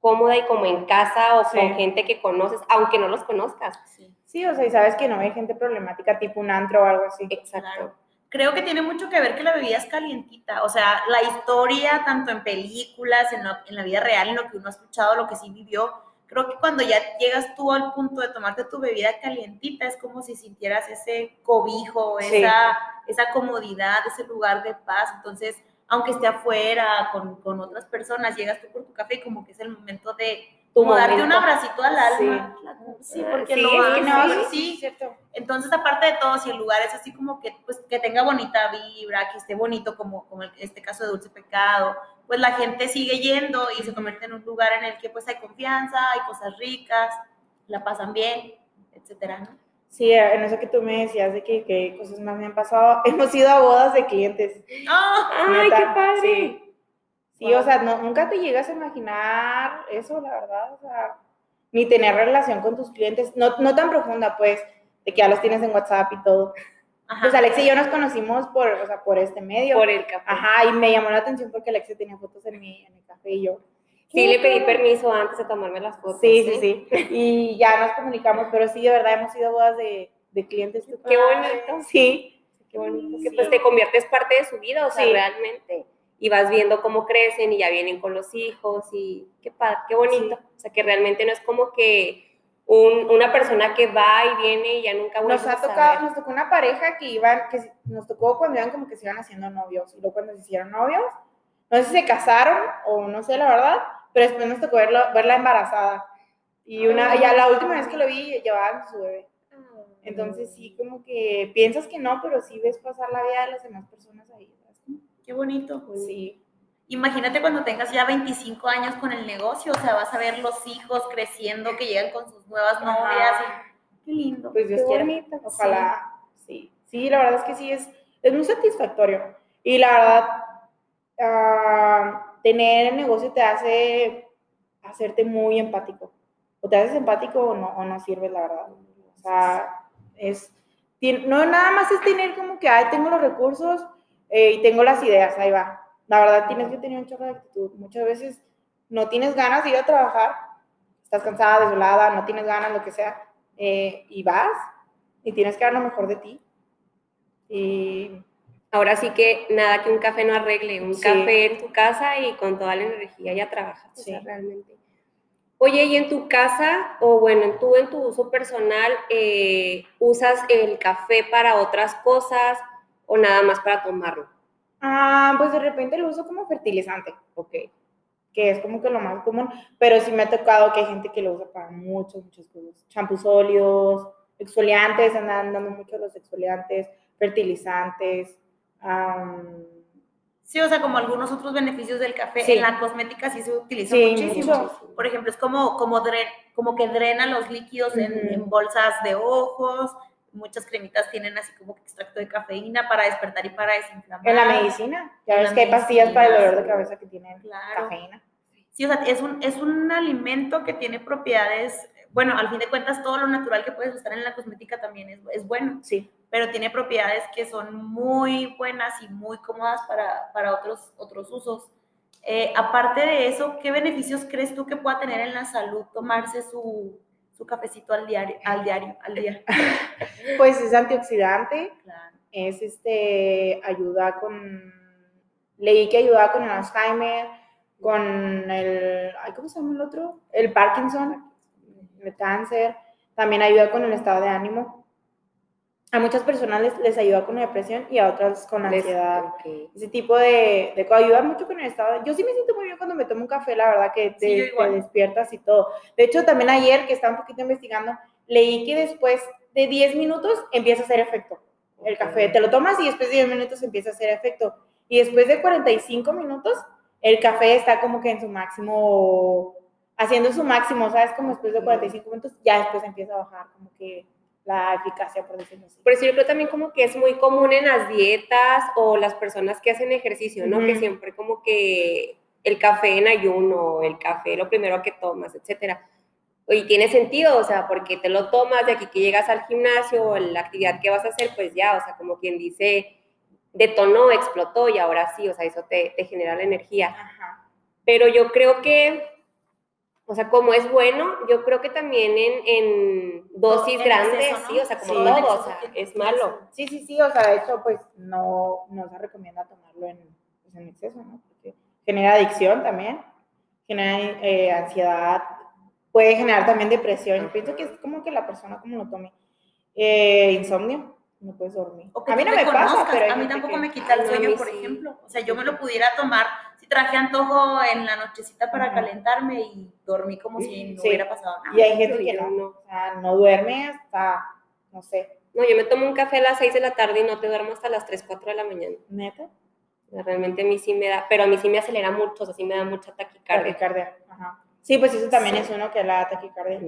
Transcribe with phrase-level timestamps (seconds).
[0.00, 1.56] cómoda y como en casa o Sí.
[1.58, 3.78] con gente que conoces, aunque no los conozcas.
[3.96, 4.12] Sí.
[4.26, 7.04] Sí, o sea, y sabes que no hay gente problemática tipo un antro o algo
[7.06, 7.24] así.
[7.30, 7.66] Exacto.
[7.70, 7.94] Claro.
[8.34, 12.02] Creo que tiene mucho que ver que la bebida es calientita, o sea, la historia,
[12.04, 15.14] tanto en películas, en, lo- en la vida real, en lo que uno ha escuchado,
[15.14, 15.92] lo que sí vivió,
[16.26, 20.20] creo que cuando ya llegas tú al punto de tomarte tu bebida calientita, es como
[20.20, 22.42] si sintieras ese cobijo, Sí.
[22.42, 28.34] esa, esa comodidad, ese lugar de paz, entonces, aunque esté afuera con, con otras personas,
[28.34, 31.22] llegas tú por tu café y como que es el momento de Tu como darte
[31.22, 32.56] un abracito al alma.
[33.00, 34.76] Sí, Ah, porque sí, lo es que no, sí, sí, sí.
[34.80, 35.14] cierto.
[35.34, 38.70] Entonces, aparte de todo, si el lugar es así como que, pues, que tenga bonita
[38.72, 41.94] vibra, que esté bonito, como, como en este caso de Dulce Pecado,
[42.26, 45.28] pues la gente sigue yendo y se convierte en un lugar en el que pues
[45.28, 47.14] hay confianza, hay cosas ricas,
[47.68, 48.54] la pasan bien,
[48.92, 49.48] etcétera, ¿no?
[49.90, 53.02] Sí, en eso que tú me decías de que, que cosas más me han pasado,
[53.04, 54.60] hemos ido a bodas de clientes.
[54.88, 55.30] ¡Ah!
[55.48, 56.20] Ay, qué padre.
[56.22, 56.63] Sí,
[57.38, 57.58] Sí, Wow.
[57.60, 61.16] o sea, no- nunca te llegas a imaginar eso, la verdad, o sea,
[61.72, 64.62] ni tener relación con tus clientes, no, no tan profunda, pues,
[65.04, 66.54] de que ya los tienes en WhatsApp y todo.
[67.08, 67.20] Ajá.
[67.22, 69.76] Pues Alex y yo nos conocimos por, o sea, por este medio.
[69.76, 70.24] Por el café.
[70.26, 73.30] Ajá, y me llamó la atención porque Alex tenía fotos en mi, en mi café
[73.32, 73.58] y yo.
[74.08, 76.20] Sí, le pedí permiso antes de tomarme las fotos.
[76.20, 76.58] Sí, ¿eh?
[76.60, 77.06] sí, sí.
[77.10, 80.84] Y ya nos comunicamos, pero sí, de verdad, hemos ido a bodas de, de clientes.
[80.86, 81.82] Qué bonito.
[81.88, 82.46] Sí.
[82.70, 83.18] Qué bonito.
[83.18, 83.24] Sí.
[83.24, 85.12] Que pues te conviertes parte de su vida, o sea, Sí.
[85.12, 85.86] realmente.
[86.18, 89.94] Y vas viendo cómo crecen y ya vienen con los hijos y qué padre, qué
[89.94, 90.36] bonito.
[90.56, 94.78] O sea, que realmente no es como que un- una persona que va y viene
[94.78, 97.70] y ya nunca vuelve Nos ha a tocado, nos tocó una pareja que iban, que
[97.84, 100.70] nos tocó cuando iban como que se iban haciendo novios, y luego cuando se hicieron
[100.70, 101.02] novios,
[101.70, 103.82] no sé si se casaron o no sé la verdad,
[104.14, 106.06] pero después nos tocó verlo, verla embarazada.
[106.64, 109.26] Y una, ya la última vez que lo vi llevaban su bebé.
[110.02, 113.62] Entonces sí, como que piensas que no, pero sí ves pasar la vida de las
[113.62, 114.50] demás personas ahí.
[115.24, 115.82] Qué bonito.
[116.06, 116.40] Sí.
[116.88, 120.66] Imagínate cuando tengas ya 25 años con el negocio, o sea, vas a ver los
[120.66, 122.84] hijos creciendo, que llegan con sus nuevas Ajá.
[122.84, 123.32] novias.
[123.40, 124.52] y- Qué lindo.
[124.52, 125.04] Pues Dios Qué quiera.
[125.04, 125.40] bonito.
[125.44, 126.12] Ojalá.
[126.46, 126.70] Sí.
[126.90, 127.08] sí.
[127.08, 127.88] la verdad es que sí, es,
[128.22, 129.34] es muy satisfactorio.
[129.62, 130.28] Y la verdad,
[131.20, 134.28] ah, tener el negocio te hace
[134.82, 136.12] hacerte muy empático.
[136.60, 138.68] O te haces empático o no, o no sirves, la verdad.
[138.68, 140.52] O sea, es,
[141.00, 143.84] no nada más es tener como que, ay, tengo los recursos
[144.36, 145.80] eh, y tengo las ideas, ahí va.
[146.08, 147.70] La verdad, tienes que tener un chorro de actitud.
[147.76, 148.42] Muchas veces
[148.88, 150.34] no tienes ganas de ir a trabajar,
[151.04, 153.22] estás cansada, desolada, no tienes ganas, lo que sea,
[153.56, 154.50] eh, y vas
[155.22, 156.40] y tienes que dar lo mejor de ti.
[157.48, 158.10] Y
[158.72, 161.02] Ahora sí que nada que un café no arregle, un Sí.
[161.04, 164.24] café en tu casa y con toda la energía ya trabajas, o sea, Sí.
[164.26, 164.74] realmente.
[165.58, 170.40] Oye, y en tu casa, o bueno, en tú en tu uso personal, eh, ¿usas
[170.48, 172.58] el café para otras cosas
[173.06, 174.26] o nada más para tomarlo?
[174.80, 177.52] ah, pues de repente lo uso como fertilizante, ok,
[178.34, 181.10] que es como que lo más común, pero sí me ha tocado que hay gente
[181.10, 182.86] que lo usa para muchas, muchas cosas.
[182.88, 186.88] Champús sólidos, exfoliantes, andan dando mucho los exfoliantes,
[187.18, 188.36] fertilizantes.
[188.80, 189.64] am,
[190.42, 192.52] Sí, o sea, como algunos otros beneficios del café, Sí.
[192.52, 194.70] en la cosmética sí se utiliza Sí, muchísimo.
[194.94, 199.96] Por ejemplo, es como, como, dre- como que drena los líquidos en bolsas de ojos.
[200.34, 204.26] Muchas cremitas tienen así como extracto de cafeína para despertar y para desinflamar.
[204.28, 207.40] En la medicina, ya ves que hay pastillas para el dolor de cabeza que tienen
[207.40, 207.84] Claro.
[207.84, 208.22] cafeína.
[208.72, 212.66] Sí, o sea, es un, es un alimento que tiene propiedades, bueno, al fin de
[212.68, 216.10] cuentas todo lo natural que puedes usar en la cosmética también es, es bueno, Sí.
[216.30, 221.70] pero tiene propiedades que son muy buenas y muy cómodas para, para otros, otros usos.
[222.24, 226.42] Eh, aparte de eso, ¿qué beneficios crees tú que pueda tener en la salud tomarse
[226.42, 226.98] su,
[227.36, 229.42] su cafecito al diario, al diario, al día?
[230.38, 232.16] Pues es antioxidante, Claro.
[232.32, 234.72] es este, ayuda con,
[235.58, 237.26] leí que ayuda con el Alzheimer,
[237.80, 240.20] con el, ay, ¿cómo se llama el otro?
[240.32, 241.30] El Parkinson,
[242.02, 242.76] el cáncer,
[243.14, 244.83] también ayuda con el estado de ánimo.
[245.94, 249.24] A muchas personas les, les ayuda con la depresión y a otras con Les- ansiedad.
[249.26, 249.70] ok.
[249.76, 252.02] Ese tipo de, de ayuda mucho con el estado.
[252.04, 254.46] Yo sí me siento muy bien cuando me tomo un café, la verdad que te,
[254.48, 255.68] Sí, te despiertas y todo.
[255.96, 257.92] De hecho, también ayer que estaba un poquito investigando,
[258.26, 259.22] leí que después
[259.54, 261.38] de 10 minutos empieza a hacer efecto
[261.84, 262.28] el café.
[262.28, 264.52] Te lo tomas y después de 10 minutos empieza a hacer efecto.
[264.88, 266.58] Y después de 45 minutos,
[267.02, 269.54] el café está como que en su máximo,
[269.96, 271.12] haciendo su máximo, ¿sabes?
[271.12, 274.04] Como después de 45 minutos, ya después empieza a bajar como que
[274.44, 275.80] la eficacia, por decirlo así.
[275.82, 279.14] Por eso yo creo también como que es muy común en las dietas o las
[279.14, 280.58] personas que hacen ejercicio, ¿no?
[280.60, 285.88] Que siempre como que el café en ayuno, el café lo primero que tomas, etcétera.
[286.46, 290.04] Y tiene sentido, o sea, porque te lo tomas de aquí que llegas al gimnasio
[290.04, 292.98] o la actividad que vas a hacer, pues ya, o sea, como quien dice,
[293.54, 296.88] detonó, explotó y ahora sí, o sea, eso te, te genera la energía.
[296.88, 297.48] Ajá.
[297.86, 299.02] Pero yo creo que,
[300.06, 304.48] o sea, como es bueno, yo creo que también en, en dosis grandes, exceso, ¿no?
[304.48, 306.38] sí, o sea, como Sí, en todo, exceso o sea, tiene- es malo.
[306.50, 309.98] Sí, sí, sí, o sea, de hecho, pues no, no se recomienda tomarlo en,
[310.42, 311.20] pues, en exceso, ¿no?
[311.28, 311.54] Porque
[311.86, 313.00] genera adicción también,
[313.66, 315.22] genera eh, ansiedad,
[315.90, 317.20] puede generar también depresión.
[317.22, 319.12] Yo pienso que es como que la persona como lo tome.
[319.74, 321.88] Eh, insomnio, no puedes dormir.
[321.94, 324.06] O que A mí no me pasa, pero a mí tampoco que- me quita el
[324.06, 324.58] sueño, por sí.
[324.58, 324.98] ejemplo.
[325.04, 326.26] O sea, yo me lo pudiera tomar
[326.68, 330.88] traje antojo en la nochecita para calentarme y dormí como si no Sí.
[330.88, 331.56] hubiera pasado nada.
[331.56, 332.44] Y hay gente que no, no.
[332.46, 334.24] o sea, no duerme hasta,
[334.72, 337.02] no sé, No, yo me tomo un café a las 6 de la tarde y
[337.04, 338.76] no te duermo hasta las 3, 4 de la mañana.
[338.88, 339.28] neta,
[339.90, 342.34] Realmente a mí sí me da, pero a mí sí me acelera mucho, o sea,
[342.34, 343.52] sí me da mucha taquicardia.
[343.52, 343.96] taquicardia.
[344.08, 344.40] Ajá.
[344.62, 345.42] Sí, pues eso también Sí.
[345.42, 346.60] es uno que es la taquicardia.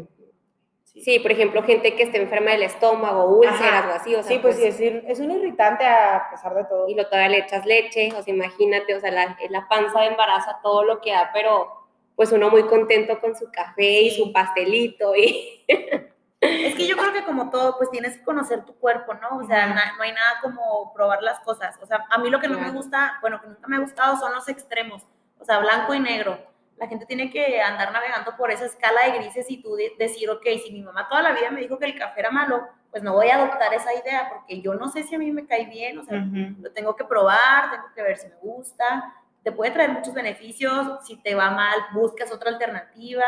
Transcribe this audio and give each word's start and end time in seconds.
Sí, 1.02 1.18
por 1.20 1.30
ejemplo, 1.30 1.62
gente 1.62 1.94
que 1.94 2.04
esté 2.04 2.20
enferma 2.22 2.52
del 2.52 2.62
estómago, 2.62 3.26
úlceras 3.36 3.84
Ajá. 3.84 3.88
o 3.92 3.94
así, 3.96 4.14
o 4.14 4.22
sea, 4.22 4.32
sí, 4.32 4.38
pues, 4.40 4.56
sí, 4.56 4.64
es, 4.64 4.80
un- 4.80 5.02
es 5.10 5.20
un 5.20 5.30
irritante 5.30 5.84
a 5.86 6.28
pesar 6.30 6.54
de 6.54 6.64
todo. 6.64 6.88
y 6.88 6.94
lo 6.94 7.06
todavía 7.06 7.28
le 7.28 7.38
echas 7.38 7.66
leche, 7.66 8.08
o 8.16 8.22
sea, 8.22 8.32
imagínate, 8.34 8.94
o 8.94 9.00
sea, 9.00 9.10
la, 9.10 9.36
la 9.50 9.68
panza 9.68 10.00
de 10.00 10.06
embarazo, 10.06 10.50
todo 10.62 10.84
lo 10.84 11.00
que 11.00 11.12
da, 11.12 11.30
pero 11.34 11.72
pues 12.14 12.32
uno 12.32 12.48
muy 12.48 12.62
contento 12.64 13.20
con 13.20 13.36
su 13.36 13.50
café 13.52 14.00
y 14.02 14.10
Sí. 14.10 14.22
su 14.22 14.32
pastelito 14.32 15.14
y 15.14 15.64
Es 16.40 16.74
que 16.76 16.86
yo 16.86 16.96
creo 16.96 17.12
que 17.12 17.24
como 17.24 17.50
todo, 17.50 17.76
pues 17.78 17.90
tienes 17.90 18.18
que 18.18 18.22
conocer 18.24 18.64
tu 18.64 18.74
cuerpo, 18.78 19.14
¿no? 19.14 19.38
O 19.38 19.44
sea, 19.46 19.66
na- 19.66 19.94
no 19.96 20.02
hay 20.02 20.12
nada 20.12 20.38
como 20.42 20.92
probar 20.94 21.22
las 21.22 21.40
cosas. 21.40 21.76
O 21.82 21.86
sea, 21.86 22.04
a 22.10 22.18
mí 22.18 22.28
lo 22.30 22.38
que 22.40 22.46
no 22.46 22.54
me 22.54 22.60
Claro. 22.60 22.74
gusta, 22.74 23.18
bueno, 23.22 23.40
que 23.40 23.48
nunca 23.48 23.66
me 23.66 23.76
ha 23.76 23.80
gustado 23.80 24.16
son 24.18 24.32
los 24.34 24.46
extremos. 24.48 25.02
O 25.40 25.44
sea, 25.44 25.58
blanco 25.58 25.94
y 25.94 25.98
negro. 26.00 26.38
La 26.76 26.86
gente 26.88 27.06
tiene 27.06 27.30
que 27.30 27.60
andar 27.62 27.90
navegando 27.92 28.36
por 28.36 28.50
esa 28.50 28.66
escala 28.66 29.04
de 29.04 29.18
grises 29.18 29.50
y 29.50 29.62
tú 29.62 29.74
de- 29.76 29.92
decir, 29.98 30.28
ok, 30.30 30.44
si 30.62 30.70
mi 30.72 30.82
mamá 30.82 31.08
toda 31.08 31.22
la 31.22 31.32
vida 31.32 31.50
me 31.50 31.60
dijo 31.60 31.78
que 31.78 31.86
el 31.86 31.98
café 31.98 32.20
era 32.20 32.30
malo, 32.30 32.66
pues 32.90 33.02
no 33.02 33.14
voy 33.14 33.28
a 33.28 33.36
adoptar 33.36 33.72
esa 33.74 33.94
idea 33.94 34.28
porque 34.30 34.60
yo 34.60 34.74
no 34.74 34.88
sé 34.88 35.02
si 35.02 35.14
a 35.14 35.18
mí 35.18 35.30
me 35.32 35.46
cae 35.46 35.66
bien, 35.66 35.98
o 35.98 36.04
sea, 36.04 36.18
Ujú. 36.18 36.60
lo 36.62 36.70
tengo 36.72 36.94
que 36.94 37.04
probar, 37.04 37.70
tengo 37.70 37.84
que 37.94 38.02
ver 38.02 38.16
si 38.18 38.28
me 38.28 38.36
gusta, 38.36 39.14
te 39.42 39.52
puede 39.52 39.70
traer 39.70 39.90
muchos 39.90 40.12
beneficios, 40.12 41.06
si 41.06 41.16
te 41.16 41.34
va 41.34 41.50
mal, 41.50 41.78
buscas 41.94 42.30
otra 42.32 42.50
alternativa, 42.50 43.24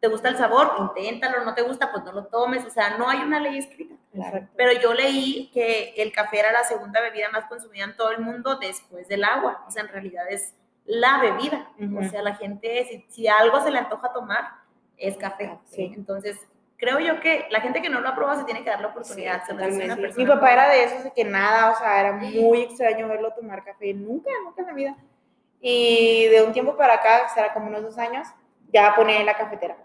te 0.00 0.08
gusta 0.08 0.28
el 0.28 0.36
sabor, 0.36 0.74
inténtalo, 0.78 1.44
no 1.44 1.54
te 1.54 1.62
gusta, 1.62 1.90
pues 1.90 2.04
no 2.04 2.12
lo 2.12 2.26
tomes, 2.26 2.64
o 2.64 2.70
sea, 2.70 2.98
no 2.98 3.08
hay 3.08 3.20
una 3.20 3.40
ley 3.40 3.58
escrita. 3.58 3.94
Exacto. 4.12 4.52
Pero 4.56 4.72
yo 4.80 4.92
leí 4.94 5.50
que 5.52 5.94
el 5.96 6.12
café 6.12 6.40
era 6.40 6.52
la 6.52 6.62
segunda 6.64 7.00
bebida 7.00 7.30
más 7.30 7.46
consumida 7.46 7.84
en 7.84 7.96
todo 7.96 8.10
el 8.10 8.18
mundo 8.20 8.56
después 8.56 9.08
del 9.08 9.24
agua, 9.24 9.64
o 9.66 9.70
sea, 9.70 9.82
en 9.82 9.88
realidad 9.88 10.26
es 10.28 10.54
la 10.84 11.18
bebida, 11.18 11.68
Ujú. 11.80 11.98
o 12.00 12.04
sea, 12.04 12.22
la 12.22 12.34
gente, 12.34 12.84
si, 12.88 13.04
si 13.08 13.28
algo 13.28 13.60
se 13.60 13.70
le 13.70 13.78
antoja 13.78 14.12
tomar, 14.12 14.44
es 14.96 15.16
café. 15.16 15.58
Sí. 15.64 15.92
Entonces, 15.96 16.38
creo 16.76 17.00
yo 17.00 17.20
que 17.20 17.46
la 17.50 17.60
gente 17.60 17.80
que 17.80 17.88
no 17.88 18.00
lo 18.00 18.08
ha 18.08 18.14
probado 18.14 18.38
se 18.40 18.44
tiene 18.44 18.62
que 18.62 18.70
dar 18.70 18.80
la 18.80 18.88
oportunidad. 18.88 19.42
Sí, 19.46 19.52
una 19.52 19.66
persona 19.96 20.14
Mi 20.16 20.26
papá 20.26 20.52
era 20.52 20.68
de 20.68 20.84
esos 20.84 21.04
de 21.04 21.12
que 21.12 21.24
nada, 21.24 21.70
o 21.70 21.76
sea, 21.76 22.00
era 22.00 22.12
muy 22.12 22.62
extraño 22.62 23.08
verlo 23.08 23.32
tomar 23.32 23.64
café, 23.64 23.94
nunca, 23.94 24.30
nunca 24.44 24.60
en 24.62 24.66
la 24.66 24.72
vida. 24.74 24.96
Y 25.60 26.26
de 26.26 26.42
un 26.42 26.52
tiempo 26.52 26.76
para 26.76 26.94
acá, 26.94 27.28
será 27.34 27.54
como 27.54 27.68
unos 27.68 27.82
dos 27.82 27.96
años, 27.98 28.28
ya 28.70 28.94
pone 28.94 29.18
en 29.18 29.26
la 29.26 29.36
cafetera. 29.36 29.76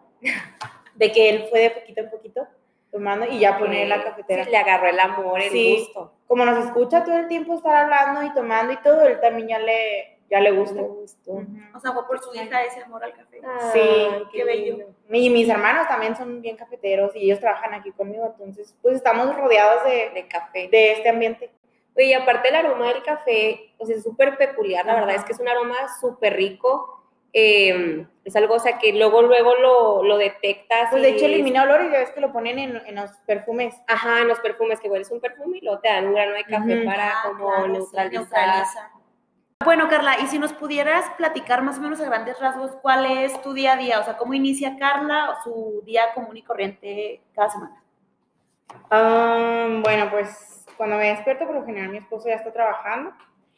De 0.96 1.12
que 1.14 1.30
él 1.30 1.48
fue 1.50 1.60
de 1.62 1.70
poquito 1.72 2.02
en 2.02 2.10
poquito 2.10 2.48
tomando 2.92 3.26
y 3.26 3.40
ya 3.40 3.58
pone 3.58 3.84
en 3.84 3.90
la 3.90 4.04
cafetera. 4.04 4.44
Sí, 4.44 4.50
le 4.50 4.58
agarró 4.58 4.88
el 4.90 5.00
amor, 5.00 5.40
el 5.40 5.52
Sí. 5.52 5.78
gusto. 5.80 6.14
Como 6.28 6.44
nos 6.44 6.66
escucha 6.66 7.04
todo 7.06 7.18
el 7.18 7.28
tiempo 7.28 7.54
estar 7.56 7.76
hablando 7.76 8.24
y 8.24 8.34
tomando 8.34 8.74
y 8.74 8.78
todo, 8.78 9.04
él 9.08 9.20
también 9.22 9.48
ya 9.48 9.60
le, 9.60 10.19
ya 10.30 10.40
le 10.40 10.52
gusta. 10.52 10.76
Le 10.82 10.88
gustó. 10.88 11.32
Ujú. 11.32 11.48
O 11.76 11.80
sea, 11.80 11.92
fue 11.94 12.06
por 12.08 12.20
su 12.22 12.34
hija 12.36 12.64
ese 12.64 12.82
amor 12.84 13.04
al 13.04 13.14
café. 13.14 13.40
Sí, 13.74 13.80
Ay, 13.82 14.24
qué 14.32 14.44
bello. 14.44 14.86
Y 15.12 15.30
mis 15.30 15.50
hermanos 15.50 15.88
también 15.88 16.16
son 16.16 16.42
bien 16.42 16.56
cafeteros 16.58 17.16
y 17.16 17.26
ellos 17.26 17.40
trabajan 17.40 17.74
aquí 17.74 17.92
conmigo, 17.92 18.26
entonces 18.26 18.76
pues 18.82 18.96
estamos 18.96 19.36
rodeados 19.36 19.84
de, 19.86 20.12
De 20.14 20.28
café. 20.28 20.68
de 20.70 20.92
este 20.94 21.10
ambiente. 21.10 21.50
Oye, 21.96 22.06
y 22.08 22.14
aparte 22.14 22.50
el 22.50 22.56
aroma 22.56 22.88
del 22.94 23.04
café, 23.04 23.74
sea, 23.84 23.96
es 23.96 24.04
súper 24.04 24.38
peculiar, 24.38 24.86
la 24.86 24.96
verdad 24.96 25.16
es 25.16 25.26
que 25.26 25.34
es 25.34 25.40
un 25.40 25.48
aroma 25.50 25.76
súper 26.00 26.34
rico. 26.36 26.96
eh, 27.34 28.06
es 28.26 28.36
algo, 28.36 28.56
o 28.56 28.60
sea, 28.60 28.78
que 28.78 28.94
luego, 28.94 29.22
luego 29.24 29.56
lo, 29.56 30.04
lo 30.04 30.18
detectas. 30.18 30.90
Pues 30.92 31.02
de 31.02 31.10
hecho 31.10 31.26
elimina 31.26 31.64
olor 31.64 31.84
y 31.84 31.92
ya 31.92 32.00
ves 32.00 32.12
que 32.12 32.22
lo 32.22 32.32
ponen 32.32 32.58
en, 32.60 32.78
en 32.86 32.96
los 32.96 33.12
perfumes. 33.26 33.76
Ajá, 33.88 34.22
en 34.22 34.28
los 34.28 34.40
perfumes, 34.40 34.80
que 34.80 34.88
hueles 34.90 35.10
un 35.12 35.20
perfume 35.20 35.58
y 35.58 35.62
luego 35.62 35.80
te 35.80 35.90
dan 35.90 36.08
un 36.08 36.14
grano 36.14 36.34
de 36.34 36.44
café 36.44 36.76
Ujú. 36.78 36.86
para 36.86 37.10
Ah, 37.10 37.24
como 37.26 37.48
claro, 37.50 37.66
sí, 37.66 37.72
neutralizar. 37.72 38.12
neutraliza. 38.22 38.92
Bueno, 39.66 39.90
Carla, 39.90 40.22
y 40.22 40.28
si 40.28 40.40
nos 40.40 40.54
pudieras 40.54 41.04
platicar 41.18 41.62
más 41.64 41.78
o 41.78 41.82
menos 41.82 42.00
a 42.00 42.06
grandes 42.06 42.40
rasgos 42.40 42.78
cuál 42.82 43.06
es 43.06 43.42
tu 43.42 43.52
día 43.52 43.74
a 43.74 43.76
día, 43.76 44.00
o 44.00 44.04
sea, 44.06 44.16
cómo 44.16 44.34
inicia 44.34 44.78
Carla 44.78 45.38
su 45.44 45.84
día 45.86 46.14
común 46.14 46.38
y 46.38 46.44
corriente 46.44 47.22
cada 47.36 47.50
semana. 47.50 47.84
Ah, 48.90 49.68
bueno, 49.84 50.10
pues 50.12 50.66
cuando 50.78 50.96
me 50.96 51.10
despierto, 51.10 51.46
por 51.46 51.56
lo 51.56 51.66
general 51.66 51.90
mi 51.90 51.98
esposo 51.98 52.30
ya 52.30 52.36
está 52.36 52.54
trabajando. 52.54 53.12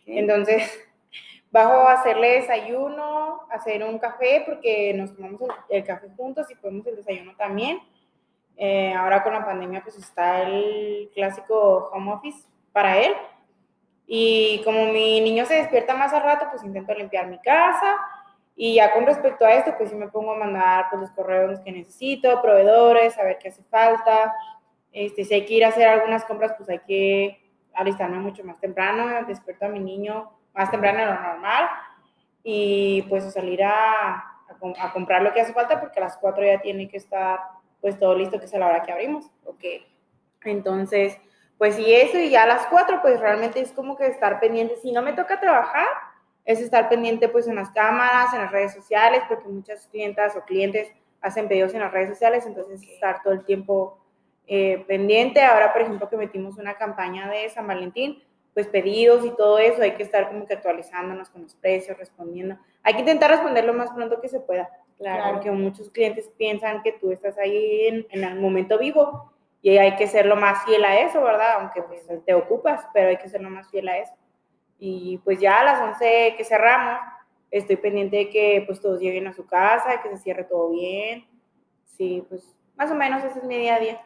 Entonces, 0.08 0.90
bajo 1.52 1.88
a 1.88 1.94
hacerle 1.94 2.42
desayuno, 2.42 3.42
hacer 3.52 3.84
un 3.84 4.00
café, 4.00 4.42
porque 4.44 4.96
nos 4.96 5.16
tomamos 5.16 5.42
el, 5.42 5.50
el 5.70 5.84
café 5.86 6.08
juntos 6.18 6.50
y 6.50 6.56
podemos 6.56 6.88
el 6.88 6.96
desayuno 6.96 7.36
también. 7.36 7.80
Eh, 8.58 8.92
ahora 8.96 9.22
con 9.22 9.34
la 9.34 9.46
pandemia, 9.46 9.84
pues 9.84 10.00
está 10.00 10.42
el 10.42 11.12
clásico 11.14 11.92
home 11.94 12.12
office 12.12 12.48
para 12.74 12.98
él. 12.98 13.14
Y 14.14 14.62
como 14.66 14.88
mi 14.88 15.22
niño 15.22 15.46
se 15.46 15.56
despierta 15.56 15.96
más 15.96 16.12
al 16.12 16.24
rato, 16.24 16.48
pues 16.50 16.66
intento 16.66 16.94
limpiar 16.94 17.28
mi 17.28 17.40
casa. 17.40 17.96
Y 18.58 18.76
ya 18.76 18.92
con 18.92 19.06
respecto 19.06 19.46
a 19.46 19.54
esto, 19.54 19.74
pues 19.78 19.90
sí 19.90 19.96
me 19.96 20.10
pongo 20.10 20.34
a 20.34 20.38
mandar 20.38 20.88
pues, 20.90 21.04
los 21.04 21.12
correos 21.12 21.62
que 21.62 21.72
necesito, 21.72 22.42
proveedores, 22.42 23.18
a 23.18 23.24
ver 23.24 23.38
qué 23.40 23.48
hace 23.48 23.64
falta. 23.64 24.36
Este, 24.92 25.24
si 25.24 25.34
hay 25.34 25.46
que 25.46 25.54
ir 25.54 25.64
a 25.64 25.70
hacer 25.70 25.88
algunas 25.88 26.26
compras, 26.26 26.54
pues 26.58 26.68
hay 26.68 26.80
que 26.80 27.42
alistarme 27.74 28.20
mucho 28.20 28.44
más 28.44 28.60
temprano. 28.60 29.26
Despierto 29.26 29.68
a 29.68 29.70
mi 29.70 29.80
niño 29.80 30.30
más 30.54 30.70
temprano 30.70 31.00
de 31.00 31.06
lo 31.06 31.14
normal. 31.14 31.70
Y 32.44 33.04
pues 33.04 33.32
salir 33.32 33.64
a, 33.64 33.72
a, 34.02 34.88
a 34.88 34.92
comprar 34.92 35.22
lo 35.22 35.32
que 35.32 35.40
hace 35.40 35.54
falta, 35.54 35.80
porque 35.80 36.02
a 36.02 36.04
las 36.04 36.18
4 36.18 36.44
ya 36.44 36.60
tiene 36.60 36.90
que 36.90 36.98
estar 36.98 37.40
pues 37.80 37.98
todo 37.98 38.14
listo, 38.14 38.40
que 38.40 38.46
es 38.46 38.54
a 38.54 38.60
la 38.60 38.68
hora 38.68 38.84
que 38.84 38.92
abrimos. 38.92 39.32
Ok. 39.46 39.64
Entonces, 40.44 41.18
pues 41.62 41.76
sí, 41.76 41.94
eso, 41.94 42.18
y 42.18 42.32
ya 42.32 42.42
a 42.42 42.48
las 42.48 42.66
4, 42.66 43.04
pues 43.04 43.20
realmente 43.20 43.60
es 43.60 43.72
como 43.72 43.96
que 43.96 44.08
estar 44.08 44.40
pendiente. 44.40 44.78
Si 44.78 44.92
no 44.92 45.04
me 45.04 45.14
toca 45.14 45.40
trabajar, 45.40 45.86
es 46.44 46.60
estar 46.60 46.90
pendiente 46.90 47.30
pues 47.30 47.48
en 47.48 47.56
las 47.56 47.70
cámaras, 47.70 48.34
en 48.34 48.42
las 48.42 48.52
redes 48.52 48.74
sociales, 48.74 49.22
porque 49.30 49.48
muchas 49.48 49.86
clientas 49.86 50.36
o 50.36 50.42
clientes 50.42 50.92
hacen 51.22 51.48
pedidos 51.48 51.76
en 51.76 51.82
las 51.82 51.92
redes 51.92 52.10
sociales, 52.10 52.48
entonces 52.48 52.82
estar 52.82 53.22
todo 53.22 53.34
el 53.34 53.46
tiempo 53.46 54.00
eh, 54.48 54.84
pendiente. 54.88 55.44
Ahora, 55.44 55.72
por 55.72 55.84
ejemplo, 55.84 56.10
que 56.10 56.18
metimos 56.18 56.58
una 56.58 56.74
campaña 56.80 57.30
de 57.30 57.48
San 57.50 57.68
Valentín, 57.68 58.24
pues 58.56 58.66
pedidos 58.66 59.24
y 59.24 59.30
todo 59.36 59.60
eso, 59.60 59.84
hay 59.84 59.92
que 59.92 60.02
estar 60.02 60.30
como 60.30 60.48
que 60.48 60.56
actualizándonos 60.56 61.30
con 61.30 61.44
los 61.44 61.54
precios, 61.54 61.96
respondiendo. 61.96 62.58
Hay 62.82 62.96
que 62.96 63.02
intentar 63.02 63.30
responder 63.30 63.66
lo 63.66 63.74
más 63.74 63.92
pronto 63.92 64.20
que 64.20 64.30
se 64.30 64.40
pueda. 64.40 64.68
Claro. 64.98 65.34
Porque 65.34 65.52
muchos 65.52 65.92
clientes 65.92 66.28
piensan 66.40 66.82
que 66.82 66.94
tú 66.94 67.12
estás 67.12 67.38
ahí 67.38 67.86
en, 67.86 68.08
en 68.10 68.24
el 68.24 68.40
momento 68.40 68.80
vivo 68.80 69.32
y 69.62 69.78
hay 69.78 69.96
que 69.96 70.08
ser 70.08 70.26
lo 70.26 70.36
más 70.36 70.66
fiel 70.66 70.84
a 70.84 71.00
eso, 71.00 71.22
¿verdad? 71.22 71.60
Aunque 71.60 71.84
pues 71.84 72.06
te 72.26 72.34
ocupas, 72.34 72.88
pero 72.94 73.10
hay 73.10 73.18
que 73.18 73.30
ser 73.30 73.42
lo 73.42 73.50
más 73.50 73.70
fiel 73.70 73.88
a 73.90 73.98
eso. 73.98 74.14
Y 74.80 75.20
pues 75.20 75.40
ya 75.40 75.60
a 75.60 75.64
las 75.64 75.82
11 75.82 76.36
que 76.36 76.44
cerramos, 76.44 77.00
estoy 77.52 77.76
pendiente 77.76 78.18
de 78.18 78.30
que 78.30 78.64
pues 78.66 78.82
todos 78.82 79.00
lleguen 79.00 79.28
a 79.28 79.34
su 79.34 79.46
casa, 79.46 80.02
que 80.02 80.10
se 80.10 80.18
cierre 80.18 80.46
todo 80.46 80.72
bien. 80.72 81.28
Sí, 81.86 82.26
pues 82.28 82.56
más 82.76 82.90
o 82.90 82.96
menos 82.96 83.24
ese 83.24 83.40
es 83.40 83.46
mi 83.46 83.58
día 83.58 83.76
a 83.76 83.80
día. 83.80 84.02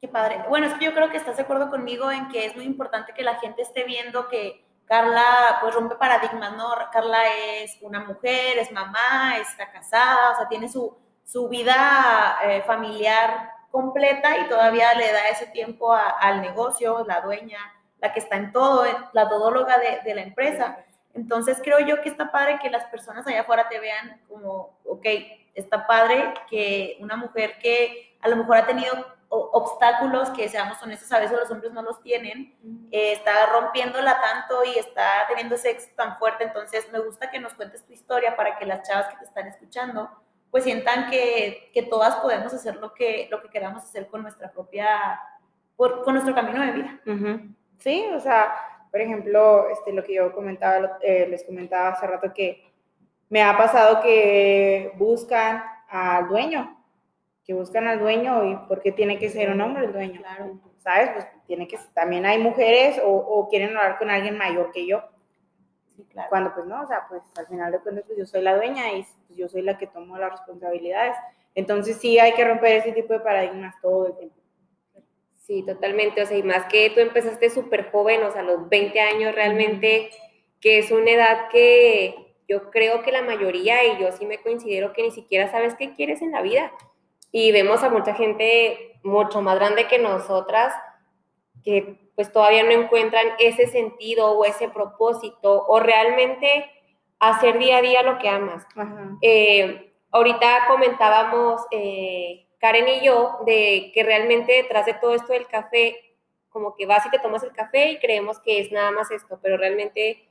Qué 0.00 0.08
padre. 0.08 0.44
Bueno, 0.48 0.66
es 0.66 0.74
que 0.74 0.84
yo 0.84 0.92
creo 0.92 1.08
que 1.08 1.16
estás 1.16 1.36
de 1.36 1.44
acuerdo 1.44 1.70
conmigo 1.70 2.10
en 2.10 2.28
que 2.28 2.44
es 2.44 2.54
muy 2.54 2.66
importante 2.66 3.14
que 3.14 3.22
la 3.22 3.36
gente 3.36 3.62
esté 3.62 3.84
viendo 3.84 4.28
que 4.28 4.62
Carla 4.84 5.58
pues 5.62 5.74
rompe 5.74 5.94
paradigmas, 5.94 6.54
¿no? 6.56 6.66
Carla 6.92 7.20
es 7.62 7.78
una 7.80 8.00
mujer, 8.00 8.58
es 8.58 8.70
mamá, 8.72 9.38
está 9.38 9.70
casada, 9.70 10.32
o 10.32 10.36
sea, 10.36 10.48
tiene 10.48 10.68
su, 10.68 10.94
su 11.24 11.48
vida 11.48 12.36
eh, 12.44 12.62
familiar 12.66 13.52
completa 13.72 14.38
y 14.38 14.48
todavía 14.48 14.94
le 14.94 15.10
da 15.10 15.28
ese 15.28 15.46
tiempo 15.46 15.92
al 15.92 16.40
negocio, 16.40 17.04
la 17.08 17.20
dueña, 17.22 17.58
la 17.98 18.12
que 18.12 18.20
está 18.20 18.36
en 18.36 18.52
todo, 18.52 18.84
la 19.12 19.28
todóloga 19.28 19.78
de, 19.78 20.00
de, 20.04 20.14
la 20.14 20.22
empresa. 20.22 20.78
Entonces 21.14 21.58
creo 21.62 21.80
yo 21.80 22.00
que 22.02 22.08
está 22.08 22.30
padre 22.30 22.60
que 22.62 22.70
las 22.70 22.84
personas 22.84 23.26
allá 23.26 23.40
afuera 23.40 23.68
te 23.68 23.80
vean 23.80 24.20
como, 24.28 24.78
ok, 24.84 25.06
está 25.54 25.86
padre 25.86 26.32
que 26.48 26.98
una 27.00 27.16
mujer 27.16 27.58
que 27.58 28.16
a 28.20 28.28
lo 28.28 28.36
mejor 28.36 28.58
ha 28.58 28.66
tenido 28.66 28.94
obstáculos 29.34 30.28
que, 30.30 30.48
seamos 30.48 30.80
honestos, 30.82 31.10
a 31.10 31.18
veces 31.18 31.38
los 31.38 31.50
hombres 31.50 31.72
no 31.72 31.80
los 31.80 32.02
tienen, 32.02 32.54
eh, 32.90 33.12
está 33.12 33.46
rompiéndola 33.46 34.20
tanto 34.20 34.62
y 34.64 34.78
está 34.78 35.24
teniendo 35.26 35.54
ese 35.54 35.70
éxito 35.70 35.94
tan 35.96 36.18
fuerte. 36.18 36.44
Entonces, 36.44 36.86
me 36.92 36.98
gusta 36.98 37.30
que 37.30 37.40
nos 37.40 37.54
cuentes 37.54 37.84
tu 37.86 37.94
historia 37.94 38.36
para 38.36 38.58
que 38.58 38.66
las 38.66 38.86
chavas 38.86 39.08
que 39.08 39.16
te 39.16 39.24
están 39.24 39.46
escuchando, 39.46 40.10
pues 40.52 40.62
sientan 40.62 41.10
que, 41.10 41.70
que 41.74 41.82
todas 41.82 42.14
podemos 42.16 42.54
hacer 42.54 42.76
lo 42.76 42.94
que, 42.94 43.26
lo 43.28 43.42
que 43.42 43.48
queramos 43.48 43.82
hacer 43.82 44.06
con 44.06 44.22
nuestra 44.22 44.52
propia, 44.52 45.20
por, 45.74 46.04
con 46.04 46.14
nuestro 46.14 46.34
camino 46.34 46.64
de 46.64 46.72
vida. 46.72 47.00
Sí, 47.78 48.06
o 48.14 48.20
sea, 48.20 48.54
por 48.92 49.00
ejemplo, 49.00 49.68
este, 49.70 49.92
lo 49.92 50.04
que 50.04 50.14
yo 50.14 50.32
comentaba, 50.32 50.98
eh, 51.00 51.26
les 51.28 51.42
comentaba 51.42 51.88
hace 51.88 52.06
rato 52.06 52.32
que 52.32 52.70
me 53.28 53.42
ha 53.42 53.56
pasado 53.56 54.00
que 54.00 54.92
buscan 54.96 55.64
al 55.88 56.28
dueño 56.28 56.78
que 57.44 57.54
buscan 57.54 57.86
al 57.88 57.98
dueño 57.98 58.44
y 58.44 58.56
porque 58.68 58.92
tiene 58.92 59.18
que 59.18 59.28
ser 59.28 59.50
un 59.50 59.60
hombre 59.60 59.86
el 59.86 59.92
dueño. 59.92 60.20
Claro. 60.20 60.60
¿Sabes? 60.78 61.10
Pues 61.10 61.26
tiene 61.46 61.68
que, 61.68 61.78
también 61.94 62.26
hay 62.26 62.38
mujeres 62.38 63.00
o, 63.04 63.48
quieren 63.48 63.76
hablar 63.76 63.98
con 63.98 64.10
alguien 64.10 64.36
mayor 64.36 64.72
que 64.72 64.86
yo. 64.86 65.02
Sí, 65.96 66.04
claro. 66.10 66.28
Cuando 66.30 66.54
pues 66.54 66.66
no, 66.66 66.82
o 66.82 66.86
sea, 66.86 67.06
pues 67.08 67.22
al 67.36 67.46
final 67.46 67.72
de 67.72 67.80
cuentas 67.80 68.04
pues 68.06 68.18
yo 68.18 68.26
soy 68.26 68.42
la 68.42 68.56
dueña 68.56 68.92
y 68.92 69.06
pues, 69.26 69.38
yo 69.38 69.48
soy 69.48 69.62
la 69.62 69.78
que 69.78 69.86
tomo 69.86 70.16
las 70.18 70.30
responsabilidades. 70.30 71.16
Entonces 71.54 71.98
sí 71.98 72.18
hay 72.18 72.32
que 72.32 72.44
romper 72.44 72.78
ese 72.78 72.92
tipo 72.92 73.12
de 73.12 73.20
paradigmas 73.20 73.74
todo 73.80 74.06
el 74.06 74.16
tiempo. 74.16 74.36
Sí, 75.38 75.64
totalmente. 75.66 76.22
O 76.22 76.26
sea, 76.26 76.36
y 76.36 76.42
más 76.42 76.66
que 76.66 76.90
tú 76.90 77.00
empezaste 77.00 77.50
súper 77.50 77.90
joven, 77.90 78.22
o 78.22 78.30
sea, 78.30 78.40
a 78.40 78.44
los 78.44 78.68
20 78.68 79.00
años 79.00 79.34
realmente, 79.34 80.10
que 80.60 80.78
es 80.78 80.90
una 80.90 81.10
edad 81.10 81.48
que 81.50 82.36
yo 82.48 82.70
creo 82.70 83.02
que 83.02 83.12
la 83.12 83.22
mayoría, 83.22 83.84
y 83.84 84.00
yo 84.00 84.12
sí 84.12 84.24
me 84.24 84.40
considero 84.40 84.92
que 84.92 85.02
ni 85.02 85.10
siquiera 85.10 85.50
sabes 85.50 85.74
qué 85.74 85.92
quieres 85.92 86.22
en 86.22 86.32
la 86.32 86.42
vida 86.42 86.72
y 87.32 87.50
vemos 87.50 87.82
a 87.82 87.88
mucha 87.88 88.14
gente 88.14 89.00
mucho 89.02 89.40
más 89.40 89.56
grande 89.56 89.88
que 89.88 89.98
nosotras 89.98 90.72
que 91.62 92.10
pues 92.14 92.32
todavía 92.32 92.62
no 92.62 92.70
encuentran 92.70 93.26
ese 93.38 93.66
sentido 93.66 94.32
o 94.32 94.44
ese 94.44 94.68
propósito 94.68 95.64
o 95.66 95.80
realmente 95.80 96.70
hacer 97.18 97.58
día 97.58 97.78
a 97.78 97.82
día 97.82 98.02
lo 98.02 98.18
que 98.18 98.28
amas. 98.28 98.66
Eh, 99.22 99.92
ahorita 100.10 100.66
comentábamos 100.68 101.62
eh, 101.70 102.46
Karen 102.58 102.88
y 102.88 103.04
yo 103.04 103.38
de 103.46 103.92
que 103.94 104.02
realmente 104.02 104.52
detrás 104.52 104.86
de 104.86 104.94
todo 104.94 105.14
esto 105.14 105.32
del 105.32 105.46
café, 105.46 105.96
como 106.50 106.74
que 106.74 106.84
vas 106.84 107.06
y 107.06 107.10
te 107.10 107.18
tomas 107.18 107.42
el 107.44 107.52
café 107.52 107.92
y 107.92 107.98
creemos 107.98 108.38
que 108.40 108.60
es 108.60 108.72
nada 108.72 108.90
más 108.90 109.10
esto, 109.10 109.38
pero 109.42 109.56
realmente 109.56 110.28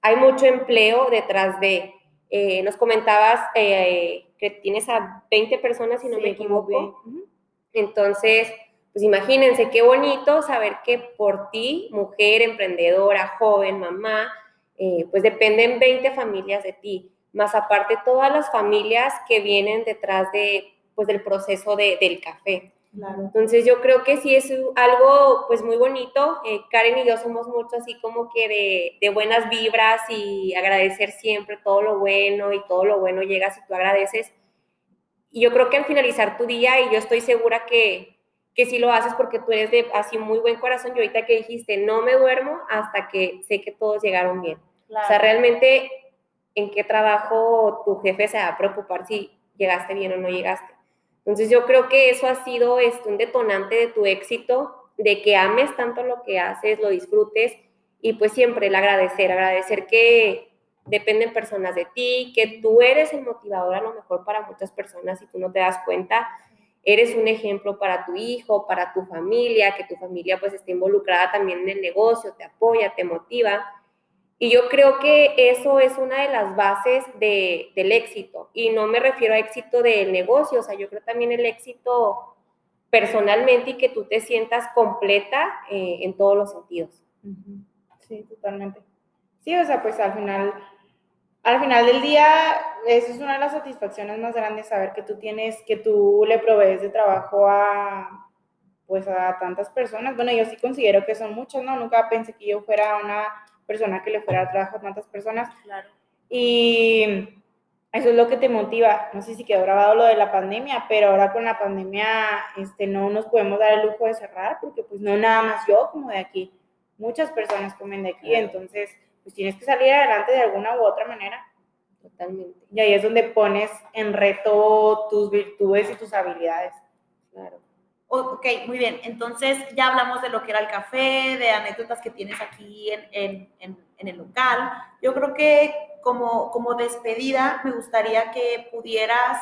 hay 0.00 0.16
mucho 0.16 0.46
empleo 0.46 1.10
detrás 1.10 1.60
de, 1.60 1.92
eh, 2.30 2.62
nos 2.62 2.76
comentabas 2.76 3.40
que 3.54 4.60
tienes 4.62 4.88
a 4.88 5.24
20 5.30 5.58
personas, 5.58 6.00
si 6.00 6.08
no 6.08 6.20
me 6.20 6.30
equivoco. 6.30 7.02
Entonces, 7.72 8.50
pues 8.98 9.04
imagínense 9.04 9.70
qué 9.70 9.80
bonito 9.80 10.42
saber 10.42 10.78
que 10.84 10.98
por 10.98 11.52
ti, 11.52 11.88
mujer, 11.92 12.42
emprendedora, 12.42 13.36
joven, 13.38 13.78
mamá, 13.78 14.28
eh, 14.76 15.06
pues 15.12 15.22
dependen 15.22 15.78
20 15.78 16.10
familias 16.16 16.64
de 16.64 16.72
ti, 16.72 17.12
más 17.32 17.54
aparte 17.54 17.96
todas 18.04 18.32
las 18.32 18.50
familias 18.50 19.14
que 19.28 19.38
vienen 19.38 19.84
detrás 19.84 20.32
de, 20.32 20.74
pues, 20.96 21.06
del 21.06 21.22
proceso 21.22 21.76
de, 21.76 21.96
del 22.00 22.20
café. 22.20 22.72
Entonces 23.20 23.64
yo 23.64 23.80
creo 23.80 24.02
que 24.02 24.16
sí 24.16 24.34
es 24.34 24.52
algo 24.74 25.44
pues 25.46 25.62
muy 25.62 25.76
bonito. 25.76 26.38
Eh, 26.44 26.62
Karen 26.68 26.98
y 26.98 27.06
yo 27.06 27.18
somos 27.18 27.46
mucho 27.46 27.76
así 27.76 28.00
como 28.00 28.28
que 28.30 28.48
de, 28.48 28.98
de, 29.00 29.10
buenas 29.10 29.48
vibras 29.48 30.00
y 30.08 30.56
agradecer 30.56 31.12
siempre 31.12 31.56
todo 31.62 31.82
lo 31.82 32.00
bueno 32.00 32.52
y 32.52 32.66
todo 32.66 32.84
lo 32.84 32.98
bueno 32.98 33.22
llega 33.22 33.52
si 33.52 33.60
tú 33.64 33.76
agradeces. 33.76 34.32
Y 35.30 35.42
yo 35.42 35.52
creo 35.52 35.70
que 35.70 35.76
al 35.76 35.84
finalizar 35.84 36.36
tu 36.36 36.46
día, 36.46 36.80
y 36.80 36.90
yo 36.90 36.98
estoy 36.98 37.20
segura 37.20 37.64
que, 37.64 38.17
que 38.58 38.66
sí 38.66 38.80
lo 38.80 38.90
haces 38.90 39.14
porque 39.14 39.38
tú 39.38 39.52
eres 39.52 39.70
de 39.70 39.86
así 39.94 40.18
muy 40.18 40.40
buen 40.40 40.56
corazón, 40.56 40.90
y 40.92 40.98
ahorita 40.98 41.24
que 41.26 41.36
dijiste, 41.36 41.76
no 41.76 42.02
me 42.02 42.14
duermo 42.14 42.58
hasta 42.68 43.06
que 43.06 43.40
sé 43.46 43.60
que 43.62 43.70
todos 43.70 44.02
llegaron 44.02 44.42
bien. 44.42 44.58
O 44.88 45.06
sea, 45.06 45.16
realmente, 45.20 45.88
¿en 46.56 46.72
qué 46.72 46.82
trabajo 46.82 47.82
tu 47.84 48.00
jefe 48.00 48.26
se 48.26 48.36
va 48.36 48.48
a 48.48 48.58
preocupar 48.58 49.06
si 49.06 49.30
llegaste 49.56 49.94
bien 49.94 50.12
o 50.12 50.16
no 50.16 50.28
llegaste? 50.28 50.74
Entonces 51.18 51.50
yo 51.50 51.66
creo 51.66 51.88
que 51.88 52.10
eso 52.10 52.26
ha 52.26 52.34
sido 52.42 52.80
este, 52.80 53.08
un 53.08 53.16
detonante 53.16 53.76
de 53.76 53.86
tu 53.86 54.06
éxito, 54.06 54.90
de 54.96 55.22
que 55.22 55.36
ames 55.36 55.76
tanto 55.76 56.02
lo 56.02 56.24
que 56.24 56.40
haces, 56.40 56.80
lo 56.80 56.88
disfrutes 56.88 57.56
y 58.00 58.14
pues 58.14 58.32
siempre 58.32 58.66
el 58.66 58.74
agradecer, 58.74 59.30
agradecer 59.30 59.86
que 59.86 60.50
dependen 60.84 61.32
personas 61.32 61.76
de 61.76 61.86
ti, 61.94 62.32
que 62.34 62.58
tú 62.60 62.82
eres 62.82 63.12
el 63.12 63.22
motivador 63.22 63.76
a 63.76 63.82
lo 63.82 63.94
mejor 63.94 64.24
para 64.24 64.42
muchas 64.48 64.72
personas 64.72 65.22
y 65.22 65.26
tú 65.26 65.38
no 65.38 65.52
te 65.52 65.60
das 65.60 65.78
cuenta, 65.84 66.28
eres 66.92 67.14
un 67.14 67.28
ejemplo 67.28 67.78
para 67.78 68.06
tu 68.06 68.16
hijo, 68.16 68.66
para 68.66 68.94
tu 68.94 69.04
familia, 69.04 69.74
que 69.76 69.84
tu 69.84 69.94
familia 69.96 70.40
pues 70.40 70.54
esté 70.54 70.72
involucrada 70.72 71.30
también 71.30 71.60
en 71.60 71.68
el 71.68 71.82
negocio, 71.82 72.32
te 72.32 72.44
apoya, 72.44 72.94
te 72.94 73.04
motiva. 73.04 73.62
Y 74.38 74.50
yo 74.50 74.68
creo 74.70 74.98
que 74.98 75.34
eso 75.36 75.80
es 75.80 75.98
una 75.98 76.22
de 76.22 76.32
las 76.32 76.56
bases 76.56 77.04
de, 77.20 77.72
del 77.76 77.92
éxito. 77.92 78.48
Y 78.54 78.70
no 78.70 78.86
me 78.86 79.00
refiero 79.00 79.34
a 79.34 79.38
éxito 79.38 79.82
del 79.82 80.12
negocio, 80.12 80.60
o 80.60 80.62
sea, 80.62 80.78
yo 80.78 80.88
creo 80.88 81.02
también 81.02 81.30
el 81.30 81.44
éxito 81.44 82.36
personalmente 82.88 83.72
y 83.72 83.76
que 83.76 83.90
tú 83.90 84.04
te 84.04 84.20
sientas 84.20 84.68
completa 84.74 85.60
eh, 85.70 85.98
en 86.00 86.16
todos 86.16 86.36
los 86.38 86.52
sentidos. 86.52 87.02
Sí, 87.98 88.24
totalmente. 88.30 88.80
Sí, 89.40 89.54
o 89.54 89.64
sea, 89.66 89.82
pues 89.82 90.00
al 90.00 90.14
final, 90.14 90.54
al 91.48 91.60
final 91.60 91.86
del 91.86 92.02
día, 92.02 92.26
eso 92.86 93.10
es 93.10 93.18
una 93.18 93.34
de 93.34 93.38
las 93.38 93.52
satisfacciones 93.52 94.18
más 94.18 94.34
grandes, 94.34 94.68
saber 94.68 94.92
que 94.92 95.02
tú 95.02 95.18
tienes, 95.18 95.62
que 95.66 95.76
tú 95.76 96.24
le 96.28 96.38
provees 96.38 96.82
de 96.82 96.90
trabajo 96.90 97.48
a, 97.48 98.28
pues 98.86 99.08
a 99.08 99.38
tantas 99.38 99.70
personas. 99.70 100.14
Bueno, 100.14 100.30
yo 100.32 100.44
sí 100.44 100.56
considero 100.56 101.06
que 101.06 101.14
son 101.14 101.34
muchas, 101.34 101.62
¿no? 101.62 101.76
Nunca 101.76 102.08
pensé 102.10 102.34
que 102.34 102.48
yo 102.48 102.60
fuera 102.60 102.98
una 103.02 103.24
persona 103.66 104.02
que 104.02 104.10
le 104.10 104.20
fuera 104.20 104.42
a 104.42 104.50
trabajo 104.50 104.76
a 104.76 104.80
tantas 104.80 105.06
personas. 105.06 105.48
Claro. 105.64 105.88
Y 106.28 107.40
eso 107.92 108.10
es 108.10 108.14
lo 108.14 108.28
que 108.28 108.36
te 108.36 108.50
motiva. 108.50 109.08
No 109.14 109.22
sé 109.22 109.34
si 109.34 109.44
quedó 109.44 109.62
grabado 109.62 109.94
lo 109.94 110.04
de 110.04 110.16
la 110.16 110.30
pandemia, 110.30 110.84
pero 110.86 111.08
ahora 111.08 111.32
con 111.32 111.44
la 111.44 111.58
pandemia 111.58 112.06
este, 112.58 112.86
no 112.86 113.08
nos 113.08 113.24
podemos 113.24 113.58
dar 113.58 113.72
el 113.72 113.86
lujo 113.86 114.04
de 114.04 114.14
cerrar 114.14 114.58
porque 114.60 114.82
pues 114.82 115.00
no 115.00 115.16
nada 115.16 115.42
más 115.42 115.66
yo 115.66 115.88
como 115.92 116.10
de 116.10 116.18
aquí. 116.18 116.52
Muchas 116.98 117.30
personas 117.30 117.74
comen 117.74 118.02
de 118.02 118.10
aquí, 118.10 118.34
entonces 118.34 118.90
pues 119.28 119.34
tienes 119.34 119.56
que 119.56 119.66
salir 119.66 119.92
adelante 119.92 120.32
de 120.32 120.40
alguna 120.40 120.74
u 120.78 120.86
otra 120.86 121.06
manera. 121.06 121.46
Totalmente. 122.00 122.58
Y 122.72 122.80
ahí 122.80 122.94
es 122.94 123.02
donde 123.02 123.24
pones 123.24 123.70
en 123.92 124.14
reto 124.14 125.06
tus 125.10 125.30
virtudes 125.30 125.90
y 125.90 125.96
tus 125.96 126.14
habilidades. 126.14 126.72
Claro. 127.30 127.60
Ok, 128.06 128.46
muy 128.66 128.78
bien. 128.78 128.98
Entonces 129.04 129.58
ya 129.76 129.88
hablamos 129.88 130.22
de 130.22 130.30
lo 130.30 130.42
que 130.44 130.52
era 130.52 130.60
el 130.60 130.68
café, 130.68 131.36
de 131.36 131.50
anécdotas 131.50 132.00
que 132.00 132.08
tienes 132.08 132.40
aquí 132.40 132.90
en, 133.12 133.52
el 133.98 134.16
local. 134.16 134.72
Yo 135.02 135.12
creo 135.12 135.34
que 135.34 135.74
como, 136.02 136.50
como 136.50 136.72
despedida 136.72 137.60
me 137.64 137.72
gustaría 137.72 138.30
que 138.30 138.70
pudieras 138.72 139.36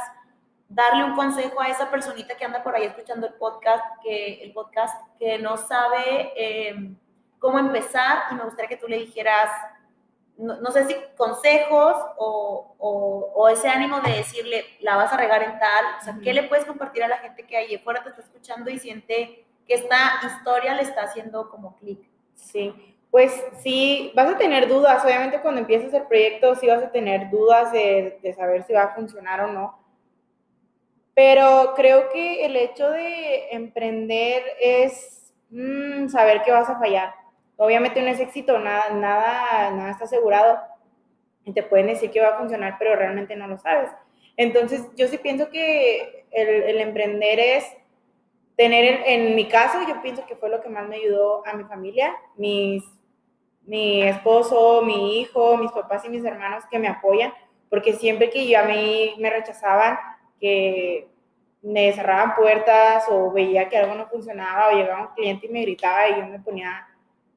darle 0.69 1.05
un 1.05 1.15
consejo 1.15 1.61
a 1.61 1.69
esa 1.69 1.93
personita 1.93 2.37
que 2.37 2.45
anda 2.45 2.65
por 2.65 2.75
ahí 2.75 2.87
escuchando 2.87 3.29
el 3.29 3.35
podcast, 3.35 3.85
que, 4.03 4.43
el 4.43 4.53
podcast, 4.53 5.01
que 5.17 5.39
no 5.39 5.57
sabe 5.57 6.33
em, 6.35 6.97
cómo 7.39 7.61
empezar 7.61 8.25
y 8.33 8.35
me 8.35 8.43
gustaría 8.43 8.69
que 8.69 8.77
tú 8.77 8.89
le 8.89 8.99
dijeras, 8.99 9.49
no, 10.39 10.71
sé 10.71 10.87
si 10.87 10.97
consejos 11.17 11.97
o, 12.19 12.75
o, 12.79 13.49
ese 13.49 13.69
ánimo 13.69 14.01
de 14.01 14.13
decirle, 14.13 14.65
la 14.81 14.97
vas 14.97 15.13
a 15.13 15.17
regar 15.17 15.43
en 15.43 15.59
tal, 15.59 15.85
o 16.01 16.05
sea, 16.05 16.19
¿qué 16.23 16.35
le 16.35 16.43
puedes 16.43 16.65
compartir 16.65 17.03
a 17.05 17.09
la 17.09 17.19
gente 17.19 17.45
que 17.45 17.57
ahí 17.57 17.75
afuera 17.75 18.03
te 18.03 18.11
está 18.11 18.23
escuchando 18.23 18.71
y 18.71 18.79
siente 18.79 19.45
que 19.67 19.75
esta 19.75 20.21
historia 20.27 20.75
le 20.75 20.83
está 20.83 21.03
haciendo 21.03 21.49
como 21.49 21.77
clic? 21.77 22.01
Sí, 22.35 22.75
pues 23.11 23.33
sí, 23.63 24.13
vas 24.15 24.29
a 24.29 24.37
tener 24.37 24.69
dudas, 24.69 25.03
obviamente 25.05 25.41
cuando 25.41 25.61
empieces 25.61 25.95
el 25.95 26.03
proyecto 26.03 26.55
sí 26.57 26.67
vas 26.67 26.83
a 26.83 26.91
tener 26.91 27.31
dudas 27.31 27.73
de, 27.73 28.19
de 28.23 28.35
saber 28.35 28.65
si 28.65 28.75
va 28.75 28.83
a 28.83 28.95
funcionar 28.95 29.41
o 29.43 29.53
no, 29.53 29.79
Pero 31.15 31.73
creo 31.75 32.11
que 32.11 32.45
el 32.45 32.57
hecho 32.57 32.91
de 32.91 33.53
emprender 33.53 34.43
es 34.61 35.33
mm, 35.51 36.09
saber 36.09 36.43
que 36.43 36.53
vas 36.53 36.69
a 36.69 36.79
fallar. 36.79 37.26
Obviamente 37.57 38.03
no 38.03 38.09
es 38.09 38.21
éxito, 38.21 38.59
nada, 38.59 38.91
nada, 38.91 39.71
nada 39.71 39.91
está 39.91 40.05
asegurado. 40.05 40.59
Y 41.45 41.53
te 41.53 41.63
pueden 41.63 41.87
decir 41.87 42.11
que 42.11 42.21
va 42.21 42.29
a 42.29 42.39
funcionar, 42.39 42.77
pero 42.79 42.97
realmente 42.97 43.37
no 43.37 43.47
lo 43.47 43.59
sabes. 43.59 43.91
Entonces, 44.37 44.85
yo 44.97 45.09
sí 45.09 45.19
pienso 45.19 45.49
que 45.49 46.27
el, 46.31 46.81
emprender 46.81 47.41
es 47.41 47.65
tener, 48.57 49.03
en, 49.07 49.35
mi 49.35 49.47
caso, 49.49 49.79
yo 49.89 50.03
pienso 50.03 50.27
que 50.27 50.37
fue 50.37 50.51
lo 50.51 50.61
que 50.61 50.69
más 50.69 50.87
me 50.89 50.97
ayudó 50.97 51.47
a 51.47 51.55
mi 51.55 51.65
familia, 51.65 52.15
mis, 52.37 52.85
mi 53.63 54.03
esposo, 54.03 54.83
mi 54.83 55.21
hijo, 55.21 55.57
mis 55.57 55.73
papás 55.73 56.05
y 56.05 56.09
mis 56.11 56.25
hermanos 56.25 56.65
que 56.71 56.79
me 56.79 56.89
apoyan, 56.89 57.33
porque 57.71 57.95
siempre 57.95 58.29
que 58.29 58.47
yo 58.47 58.59
a 58.59 58.65
mí 58.65 59.15
me 59.19 59.31
rechazaban, 59.31 59.99
que 60.39 61.09
me 61.63 61.93
cerraban 61.93 62.35
puertas 62.35 63.07
o 63.09 63.33
veía 63.33 63.69
que 63.69 63.79
algo 63.79 63.95
no 63.95 64.07
funcionaba 64.07 64.69
o 64.69 64.77
llegaba 64.77 65.09
un 65.09 65.15
cliente 65.15 65.47
y 65.47 65.51
me 65.51 65.63
gritaba 65.63 66.09
y 66.09 66.21
yo 66.21 66.27
me 66.27 66.39
ponía 66.39 66.87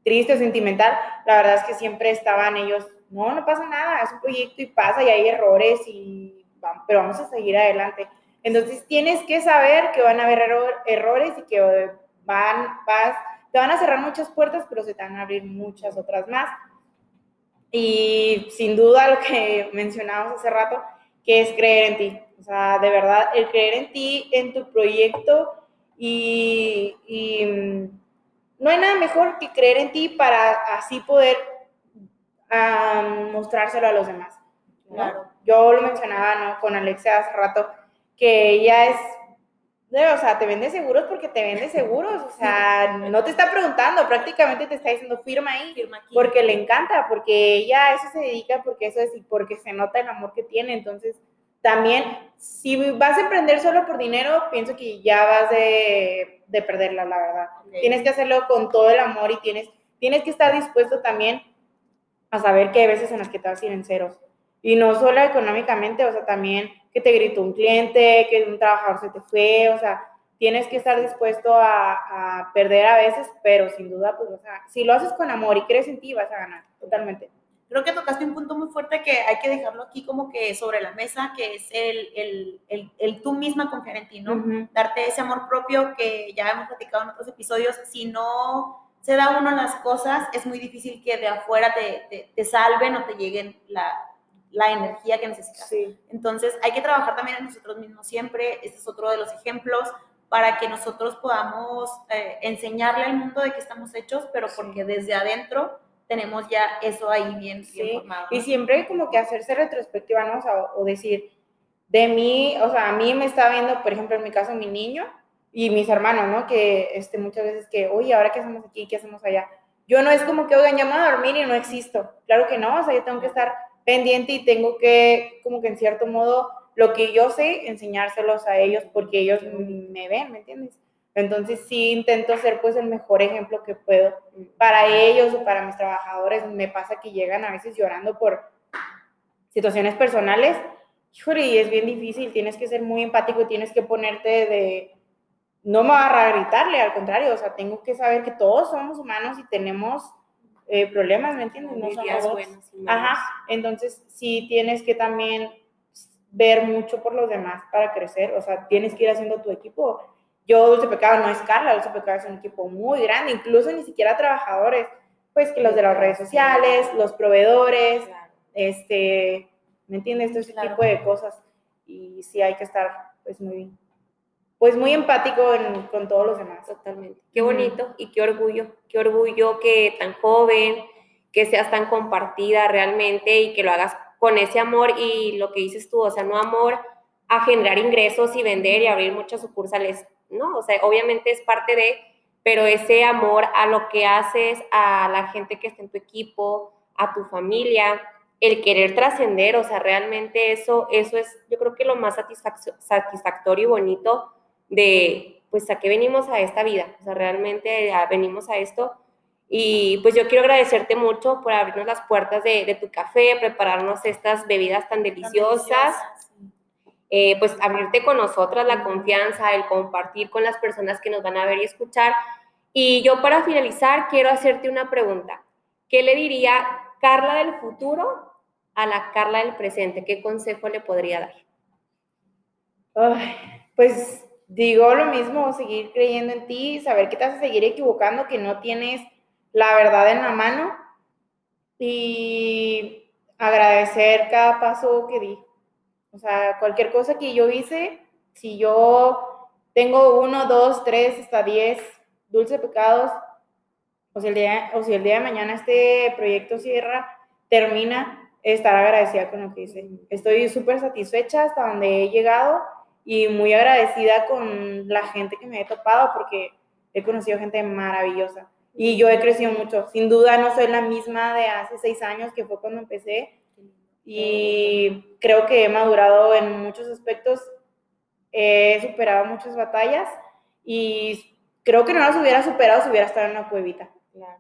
triste 0.10 0.40
sentimental, 0.40 0.98
la 1.28 1.38
verdad 1.38 1.56
es 1.58 1.64
que 1.66 1.76
siempre 1.76 2.10
estaban 2.10 2.58
ellos, 2.58 2.88
no, 3.12 3.32
no 3.32 3.46
pasa 3.46 3.68
nada, 3.68 4.00
es 4.00 4.12
un 4.12 4.22
proyecto 4.22 4.60
y 4.64 4.66
pasa 4.66 5.04
y 5.04 5.10
hay 5.10 5.28
errores 5.28 5.82
y 5.86 6.36
pero 6.88 7.02
vamos 7.02 7.20
a 7.20 7.30
seguir 7.30 7.56
adelante. 7.56 8.08
Entonces 8.42 8.86
tienes 8.88 9.22
que 9.24 9.40
saber 9.40 9.92
que 9.92 10.02
van 10.02 10.20
a 10.20 10.26
haber 10.26 10.42
errores 10.88 11.34
y 11.38 11.44
que 11.44 11.92
van, 12.26 12.68
vas, 12.88 13.16
te 13.52 13.60
van 13.60 13.70
a 13.70 13.78
cerrar 13.78 14.00
muchas 14.00 14.30
puertas, 14.32 14.66
pero 14.68 14.84
se 14.84 14.96
te 14.96 15.04
van 15.04 15.16
a 15.16 15.22
abrir 15.22 15.44
muchas 15.44 15.96
otras 15.96 16.28
más. 16.28 16.50
Y 17.72 18.48
sin 18.58 18.76
duda 18.76 19.12
lo 19.12 19.20
que 19.20 19.70
mencionábamos 19.74 20.40
hace 20.40 20.50
rato, 20.50 20.82
que 21.24 21.42
es 21.42 21.54
creer 21.54 21.92
en 21.92 21.98
ti. 21.98 22.20
O 22.40 22.44
sea, 22.44 22.80
de 22.80 22.90
verdad, 22.90 23.30
el 23.36 23.48
creer 23.50 23.76
en 23.76 23.92
ti, 23.92 24.30
en 24.34 24.54
tu 24.54 24.72
proyecto 24.72 25.54
y, 25.98 26.96
mm, 27.46 28.00
no 28.60 28.70
hay 28.70 28.78
nada 28.78 28.96
mejor 28.96 29.40
que 29.40 29.50
creer 29.50 29.78
en 29.78 29.92
ti 29.92 30.10
para 30.10 30.52
así 30.78 31.00
poder 31.00 31.38
mostrárselo 33.32 33.88
a 33.88 33.92
los 33.92 34.08
demás. 34.08 34.38
Claro. 34.92 35.26
Yo 35.44 35.72
lo 35.74 35.82
mencionaba 35.82 36.36
¿no? 36.36 36.60
con 36.60 36.76
Alexia 36.76 37.20
hace 37.20 37.32
rato, 37.32 37.70
que 38.18 38.50
ella 38.50 38.88
es, 38.88 38.98
o 39.92 40.18
sea, 40.18 40.38
te 40.38 40.46
vende 40.46 40.70
seguros 40.70 41.06
porque 41.08 41.28
te 41.28 41.44
vende 41.44 41.70
seguros, 41.72 42.24
o 42.24 42.32
sea, 42.38 42.98
no 42.98 43.24
te 43.24 43.32
está 43.32 43.52
preguntando, 43.52 44.08
prácticamente 44.08 44.68
te 44.68 44.76
está 44.76 44.90
diciendo 44.90 45.22
firma 45.24 45.52
ahí, 45.52 45.74
firma 45.74 46.02
porque 46.14 46.44
le 46.44 46.54
encanta, 46.54 47.06
porque 47.08 47.56
ella 47.56 47.88
a 47.88 47.94
eso 47.94 48.06
se 48.12 48.20
dedica, 48.20 48.62
porque 48.64 48.88
eso 48.88 49.00
es, 49.00 49.16
y 49.16 49.22
porque 49.22 49.58
se 49.58 49.74
nota 49.74 50.00
el 50.00 50.10
amor 50.10 50.34
que 50.34 50.44
tiene, 50.44 50.74
entonces 50.74 51.16
también, 51.62 52.04
si 52.38 52.92
vas 52.92 53.18
a 53.18 53.22
emprender 53.22 53.60
solo 53.60 53.86
por 53.86 53.98
dinero, 53.98 54.46
pienso 54.50 54.76
que 54.76 55.02
ya 55.02 55.26
vas 55.26 55.50
de, 55.50 56.39
de 56.50 56.62
perderla, 56.62 57.06
la 57.06 57.18
verdad. 57.18 57.50
Tienes 57.80 58.02
que 58.02 58.10
hacerlo 58.10 58.46
con 58.48 58.70
todo 58.70 58.90
el 58.90 59.00
amor 59.00 59.32
y 59.32 59.40
tienes, 59.42 59.70
tienes 60.00 60.24
que 60.24 60.32
estar 60.32 60.54
dispuesto 60.54 61.02
también 61.02 61.42
a 62.32 62.40
saber 62.40 62.72
que 62.72 62.82
hay 62.82 62.88
veces 62.88 63.12
en 63.12 63.20
las 63.20 63.30
que 63.30 63.40
te 63.40 63.48
vas 63.48 63.62
a 63.62 63.66
ir 63.66 63.72
en 63.72 63.86
ceros. 63.86 64.18
Y 64.62 64.76
no 64.76 64.96
solo 64.96 65.22
económicamente, 65.22 66.06
o 66.06 66.12
sea, 66.12 66.26
también 66.26 66.72
que 66.94 67.02
te 67.02 67.12
gritó 67.12 67.42
un 67.42 67.54
cliente, 67.54 68.28
que 68.30 68.46
un 68.46 68.60
trabajador 68.60 69.00
se 69.00 69.10
te 69.10 69.22
fue, 69.22 69.70
o 69.70 69.78
sea, 69.78 70.04
tienes 70.38 70.68
que 70.68 70.78
estar 70.78 71.00
dispuesto 71.02 71.54
a, 71.54 71.94
a 72.40 72.54
perder 72.54 72.86
a 72.86 72.98
veces, 72.98 73.28
pero 73.44 73.70
sin 73.70 73.90
duda, 73.90 74.18
pues, 74.18 74.30
o 74.32 74.38
sea, 74.40 74.62
si 74.70 74.84
lo 74.84 74.94
haces 74.94 75.14
con 75.14 75.30
amor 75.30 75.58
y 75.58 75.66
crees 75.66 75.88
en 75.88 76.00
ti, 76.00 76.14
vas 76.14 76.32
a 76.32 76.40
ganar, 76.40 76.64
totalmente. 76.80 77.30
Creo 77.70 77.84
que 77.84 77.92
tocaste 77.92 78.26
un 78.26 78.34
punto 78.34 78.56
muy 78.56 78.70
fuerte 78.70 79.04
que 79.04 79.22
hay 79.22 79.38
que 79.40 79.50
dejarlo 79.50 79.84
aquí 79.84 80.04
como 80.04 80.32
que 80.32 80.56
sobre 80.56 80.82
la 80.82 80.92
mesa, 80.94 81.34
que 81.38 81.56
es 81.56 81.68
el, 81.72 82.10
el, 82.16 82.62
el, 82.68 82.92
el 82.98 83.22
tú 83.22 83.34
misma 83.34 83.70
confiar 83.70 83.98
en 83.98 84.10
ti, 84.10 84.22
¿no? 84.22 84.68
Darte 84.74 85.08
ese 85.08 85.22
amor 85.22 85.48
propio 85.48 85.94
que 85.96 86.34
ya 86.36 86.50
hemos 86.50 86.68
platicado 86.68 87.04
en 87.04 87.10
otros 87.12 87.28
episodios. 87.28 87.76
Si 87.86 88.06
no 88.06 88.90
se 89.02 89.16
da 89.16 89.38
uno 89.40 89.52
las 89.52 89.76
cosas, 89.76 90.28
es 90.34 90.48
muy 90.48 90.58
difícil 90.58 91.04
que 91.04 91.18
de 91.18 91.28
afuera 91.28 91.74
te, 91.76 92.08
te, 92.10 92.32
te 92.36 92.44
salven 92.44 92.96
o 92.96 93.06
te 93.06 93.14
lleguen 93.14 93.60
la, 93.68 94.10
la 94.52 94.72
energía 94.72 95.20
que 95.20 95.28
necesitas. 95.28 95.72
Entonces, 96.10 96.58
hay 96.64 96.72
que 96.72 96.82
trabajar 96.82 97.16
también 97.16 97.38
en 97.38 97.46
nosotros 97.46 97.78
mismos 97.78 98.08
siempre. 98.08 98.60
Este 98.64 98.80
es 98.80 98.88
otro 98.88 99.10
de 99.12 99.18
los 99.18 99.32
ejemplos 99.34 99.88
para 100.28 100.58
que 100.58 100.70
nosotros 100.70 101.16
podamos 101.18 101.90
eh, 102.10 102.38
enseñarle 102.42 103.04
al 103.04 103.18
mundo 103.18 103.42
de 103.42 103.52
qué 103.52 103.60
estamos 103.60 103.94
hechos, 103.96 104.28
pero 104.32 104.48
porque 104.56 104.86
desde 104.86 105.14
adentro 105.14 105.80
tenemos 106.10 106.50
ya 106.50 106.66
eso 106.82 107.08
ahí 107.10 107.36
bien, 107.36 107.64
formado. 107.64 108.28
Y 108.32 108.42
siempre 108.42 108.88
como 108.88 109.12
que 109.12 109.20
hacerse 109.20 109.54
retrospectiva, 109.54 110.26
¿no? 110.26 110.42
O, 110.76 110.84
decir, 110.84 111.32
de 111.88 112.08
mí, 112.08 112.58
o 112.64 112.72
sea, 112.72 112.90
a 112.90 112.94
mí 112.94 113.14
me 113.14 113.26
está 113.26 113.48
viendo, 113.50 113.84
por 113.84 113.94
ejemplo, 113.94 114.16
en 114.16 114.24
mi 114.24 114.32
caso, 114.32 114.54
mi 114.56 114.66
niño 114.66 115.06
y 115.54 115.70
mis 115.70 115.88
hermanos, 115.88 116.28
¿no? 116.28 116.48
Que 116.48 116.90
este, 116.96 117.20
muchas 117.20 117.44
veces 117.44 117.70
que, 117.70 117.88
oye, 117.88 118.16
¿ahora 118.16 118.32
qué 118.32 118.40
hacemos 118.40 118.66
aquí? 118.66 118.88
¿Qué 118.88 118.96
hacemos 118.96 119.24
allá? 119.24 119.48
Yo 119.88 120.02
no 120.02 120.10
es 120.10 120.24
como 120.24 120.48
que, 120.48 120.56
oigan, 120.56 120.78
llamo 120.78 120.96
a 120.96 121.12
dormir 121.12 121.36
y 121.36 121.46
no 121.46 121.54
existo. 121.54 122.12
Claro 122.26 122.48
que 122.48 122.58
no, 122.58 122.80
o 122.80 122.84
sea, 122.84 122.96
yo 122.96 123.04
tengo 123.04 123.22
que 123.22 123.28
estar 123.28 123.54
pendiente 123.86 124.32
y 124.32 124.46
tengo 124.46 124.80
que, 124.80 125.42
como 125.44 125.62
que 125.62 125.68
en 125.68 125.78
cierto 125.78 126.08
modo, 126.08 126.50
lo 126.74 126.94
que 126.94 127.14
yo 127.14 127.30
sé, 127.30 127.68
enseñárselos 127.68 128.48
a 128.48 128.58
ellos 128.58 128.84
porque 128.94 129.20
ellos 129.20 129.42
me 129.44 130.10
ven, 130.10 130.32
¿me 130.32 130.40
entiendes? 130.40 130.76
Entonces 131.20 131.66
sí 131.68 131.92
intento 131.92 132.38
ser 132.38 132.62
pues 132.62 132.76
el 132.76 132.88
mejor 132.88 133.22
ejemplo 133.22 133.64
que 133.64 133.76
puedo 133.76 134.16
para 134.58 134.88
ellos 134.88 135.34
o 135.34 135.44
para 135.44 135.66
mis 135.66 135.78
trabajadores. 135.78 136.46
Me 136.48 136.68
pasa 136.68 137.00
que 137.00 137.12
llegan 137.12 137.46
a 137.46 137.52
veces 137.52 137.76
llorando 137.76 138.18
por 138.18 138.42
situaciones 139.50 139.96
personales. 139.96 140.58
Híjole, 141.14 141.46
y 141.46 141.58
es 141.58 141.70
bien 141.70 141.86
difícil, 141.86 142.32
tienes 142.32 142.56
que 142.56 142.68
ser 142.68 142.82
muy 142.82 143.02
empático, 143.02 143.48
tienes 143.48 143.72
que 143.74 143.82
ponerte 143.82 144.30
de... 144.30 144.96
No 145.64 145.84
me 145.84 145.90
va 145.90 146.06
a 146.08 146.32
gritarle, 146.32 146.80
al 146.80 146.94
contrario, 146.94 147.34
o 147.34 147.38
sea, 147.38 147.56
tengo 147.56 147.84
que 147.84 147.94
saber 147.94 148.24
que 148.24 148.32
todos 148.32 148.70
somos 148.70 148.98
humanos 148.98 149.38
y 149.38 149.46
tenemos 149.48 150.04
eh, 150.68 150.88
problemas, 150.88 151.36
¿me 151.36 151.44
entiendes? 151.44 151.76
No 151.78 151.92
son 151.92 152.06
Ajá, 152.88 153.20
entonces 153.48 154.04
sí 154.08 154.46
tienes 154.48 154.84
que 154.84 154.96
también 154.96 155.52
ver 156.32 156.64
mucho 156.64 157.02
por 157.02 157.14
los 157.14 157.28
demás 157.28 157.64
para 157.72 157.92
crecer, 157.92 158.34
o 158.36 158.42
sea, 158.42 158.68
tienes 158.68 158.94
que 158.94 159.04
ir 159.04 159.10
haciendo 159.10 159.42
tu 159.42 159.52
equipo. 159.52 160.00
Yo, 160.50 160.68
Dulce 160.68 160.88
Pecado 160.88 161.24
no 161.24 161.30
es 161.30 161.38
Carla, 161.44 161.76
Dulce 161.76 161.92
Pecado 161.92 162.18
es 162.18 162.26
un 162.26 162.40
equipo 162.40 162.68
muy 162.68 163.04
grande, 163.04 163.34
incluso 163.34 163.72
ni 163.72 163.84
siquiera 163.84 164.18
trabajadores, 164.18 164.88
pues 165.34 165.52
que 165.52 165.62
los 165.62 165.76
de 165.76 165.84
las 165.84 165.96
redes 165.96 166.18
sociales, 166.18 166.90
los 166.96 167.14
proveedores, 167.14 168.04
este, 168.56 169.48
¿me 169.88 169.98
entiendes? 169.98 170.32
Todo 170.32 170.40
ese 170.40 170.54
tipo 170.54 170.82
de 170.82 171.04
cosas. 171.04 171.40
Y 171.86 172.24
sí 172.24 172.42
hay 172.42 172.56
que 172.56 172.64
estar, 172.64 172.92
pues, 173.24 173.40
muy 173.40 173.72
pues 174.60 174.76
muy 174.76 174.92
empático 174.92 175.42
con 175.90 176.08
todos 176.08 176.28
los 176.28 176.38
demás. 176.38 176.68
Totalmente. 176.68 177.20
Qué 177.34 177.42
bonito 177.42 177.96
y 177.98 178.12
qué 178.12 178.22
orgullo, 178.22 178.76
qué 178.90 179.00
orgullo 179.00 179.60
que 179.60 179.96
tan 179.98 180.14
joven, 180.14 180.84
que 181.32 181.46
seas 181.46 181.72
tan 181.72 181.86
compartida 181.86 182.68
realmente 182.68 183.40
y 183.40 183.54
que 183.54 183.64
lo 183.64 183.72
hagas 183.72 183.96
con 184.20 184.38
ese 184.38 184.60
amor 184.60 184.92
y 185.00 185.38
lo 185.38 185.54
que 185.54 185.62
dices 185.62 185.90
tú, 185.90 186.02
o 186.02 186.12
sea, 186.12 186.24
no 186.24 186.38
amor 186.38 186.78
a 187.30 187.46
generar 187.46 187.78
ingresos 187.78 188.36
y 188.36 188.44
vender 188.44 188.82
y 188.82 188.88
abrir 188.88 189.14
muchas 189.14 189.40
sucursales, 189.40 190.06
no, 190.30 190.58
o 190.58 190.64
sea, 190.64 190.80
obviamente 190.84 191.32
es 191.32 191.42
parte 191.42 191.76
de, 191.76 192.00
pero 192.44 192.66
ese 192.66 193.04
amor 193.04 193.46
a 193.54 193.66
lo 193.66 193.90
que 193.90 194.06
haces, 194.06 194.60
a 194.72 195.10
la 195.10 195.28
gente 195.28 195.60
que 195.60 195.68
está 195.68 195.82
en 195.82 195.90
tu 195.90 195.98
equipo, 195.98 196.74
a 196.96 197.14
tu 197.14 197.26
familia, 197.26 198.02
el 198.40 198.62
querer 198.62 198.96
trascender, 198.96 199.56
o 199.58 199.64
sea, 199.64 199.80
realmente 199.80 200.52
eso, 200.52 200.88
eso 200.92 201.18
es, 201.18 201.28
yo 201.50 201.58
creo 201.58 201.76
que 201.76 201.84
lo 201.84 201.96
más 201.96 202.16
satisfactorio 202.80 203.64
y 203.64 203.68
bonito 203.68 204.32
de, 204.70 205.42
pues, 205.50 205.70
a 205.70 205.80
qué 205.80 205.90
venimos 205.90 206.30
a 206.30 206.40
esta 206.40 206.64
vida, 206.64 206.96
o 207.02 207.04
sea, 207.04 207.14
realmente 207.14 207.92
venimos 208.10 208.50
a 208.50 208.58
esto. 208.58 208.94
Y 209.52 209.98
pues 210.04 210.14
yo 210.14 210.28
quiero 210.28 210.44
agradecerte 210.44 210.96
mucho 210.96 211.42
por 211.42 211.54
abrirnos 211.54 211.88
las 211.88 212.02
puertas 212.02 212.44
de, 212.44 212.78
tu 212.80 212.92
café, 212.92 213.36
prepararnos 213.40 214.06
estas 214.06 214.46
bebidas 214.46 214.88
tan 214.88 215.02
deliciosas, 215.02 215.96
eh, 217.10 217.38
pues 217.40 217.56
abrirte 217.62 218.04
con 218.04 218.18
nosotras 218.18 218.66
la 218.66 218.84
confianza, 218.84 219.54
el 219.54 219.66
compartir 219.66 220.30
con 220.30 220.44
las 220.44 220.58
personas 220.58 221.02
que 221.02 221.10
nos 221.10 221.24
van 221.24 221.38
a 221.38 221.46
ver 221.46 221.58
y 221.58 221.64
escuchar. 221.64 222.14
Y 222.72 223.02
yo 223.02 223.22
para 223.22 223.44
finalizar 223.44 224.08
quiero 224.10 224.30
hacerte 224.30 224.70
una 224.70 224.90
pregunta. 224.90 225.44
¿Qué 225.88 226.04
le 226.04 226.16
diría 226.16 226.66
Carla 227.02 227.36
del 227.36 227.56
futuro 227.56 228.32
a 228.76 228.86
la 228.86 229.12
Carla 229.12 229.40
del 229.40 229.56
presente? 229.56 230.06
¿Qué 230.06 230.22
consejo 230.22 230.70
le 230.70 230.82
podría 230.82 231.22
dar? 231.22 231.34
pues 233.76 234.26
digo 234.50 234.94
lo 234.94 235.06
mismo, 235.06 235.54
seguir 235.54 235.94
creyendo 235.94 236.34
en 236.34 236.48
ti, 236.48 236.82
saber 236.82 237.08
que 237.08 237.16
te 237.16 237.26
vas 237.26 237.38
a 237.38 237.40
seguir 237.40 237.64
equivocando, 237.64 238.28
que 238.28 238.38
no 238.38 238.60
tienes 238.60 239.02
la 239.54 239.74
verdad 239.76 240.12
en 240.12 240.22
la 240.22 240.32
mano 240.32 240.76
y 241.78 243.10
agradecer 243.38 244.28
cada 244.30 244.60
paso 244.60 245.08
que 245.08 245.20
di. 245.20 245.40
O 246.12 246.18
sea, 246.18 246.58
cualquier 246.60 246.92
cosa 246.92 247.18
que 247.18 247.34
yo 247.34 247.50
hice, 247.50 248.00
si 248.34 248.58
yo 248.58 249.50
tengo 249.74 250.22
uno, 250.22 250.46
dos, 250.46 250.84
tres, 250.84 251.20
hasta 251.20 251.44
diez 251.44 251.80
dulces 252.30 252.60
pecados, 252.60 253.12
o 254.14 254.22
si 254.22 254.28
el 254.28 254.34
día, 254.34 254.72
o 254.74 254.84
si 254.84 254.94
el 254.94 255.04
día 255.04 255.16
de 255.16 255.20
mañana 255.24 255.54
este 255.54 256.14
proyecto 256.18 256.60
cierra, 256.60 257.18
termina, 257.50 258.32
estar 258.44 258.76
agradecida 258.76 259.30
con 259.30 259.42
lo 259.44 259.54
que 259.54 259.62
hice. 259.62 259.90
Estoy 260.10 260.50
súper 260.50 260.80
satisfecha 260.80 261.44
hasta 261.44 261.68
donde 261.68 262.04
he 262.04 262.10
llegado 262.10 262.62
y 263.04 263.28
muy 263.28 263.54
agradecida 263.54 264.26
con 264.28 264.88
la 264.88 265.04
gente 265.08 265.36
que 265.38 265.48
me 265.48 265.62
he 265.62 265.66
topado 265.66 266.12
porque 266.14 266.52
he 266.94 267.04
conocido 267.04 267.40
gente 267.40 267.62
maravillosa 267.64 268.50
y 268.76 268.98
yo 268.98 269.10
he 269.10 269.20
crecido 269.20 269.52
mucho. 269.52 269.88
Sin 269.92 270.10
duda 270.10 270.38
no 270.38 270.54
soy 270.56 270.68
la 270.68 270.82
misma 270.82 271.34
de 271.34 271.48
hace 271.48 271.78
seis 271.78 272.02
años 272.02 272.32
que 272.34 272.46
fue 272.46 272.60
cuando 272.60 272.80
empecé 272.80 273.39
y 274.12 275.18
creo 275.22 275.46
que 275.46 275.64
he 275.64 275.70
madurado 275.70 276.34
en 276.34 276.64
muchos 276.64 276.88
aspectos, 276.88 277.40
he 278.32 278.82
superado 278.82 279.26
muchas 279.26 279.56
batallas 279.56 280.10
y 280.66 281.38
creo 281.64 281.86
que 281.86 281.94
no 281.94 282.00
las 282.00 282.16
hubiera 282.16 282.42
superado 282.42 282.82
si 282.82 282.90
hubiera 282.90 283.06
estado 283.06 283.28
en 283.28 283.34
una 283.34 283.50
cuevita. 283.50 283.88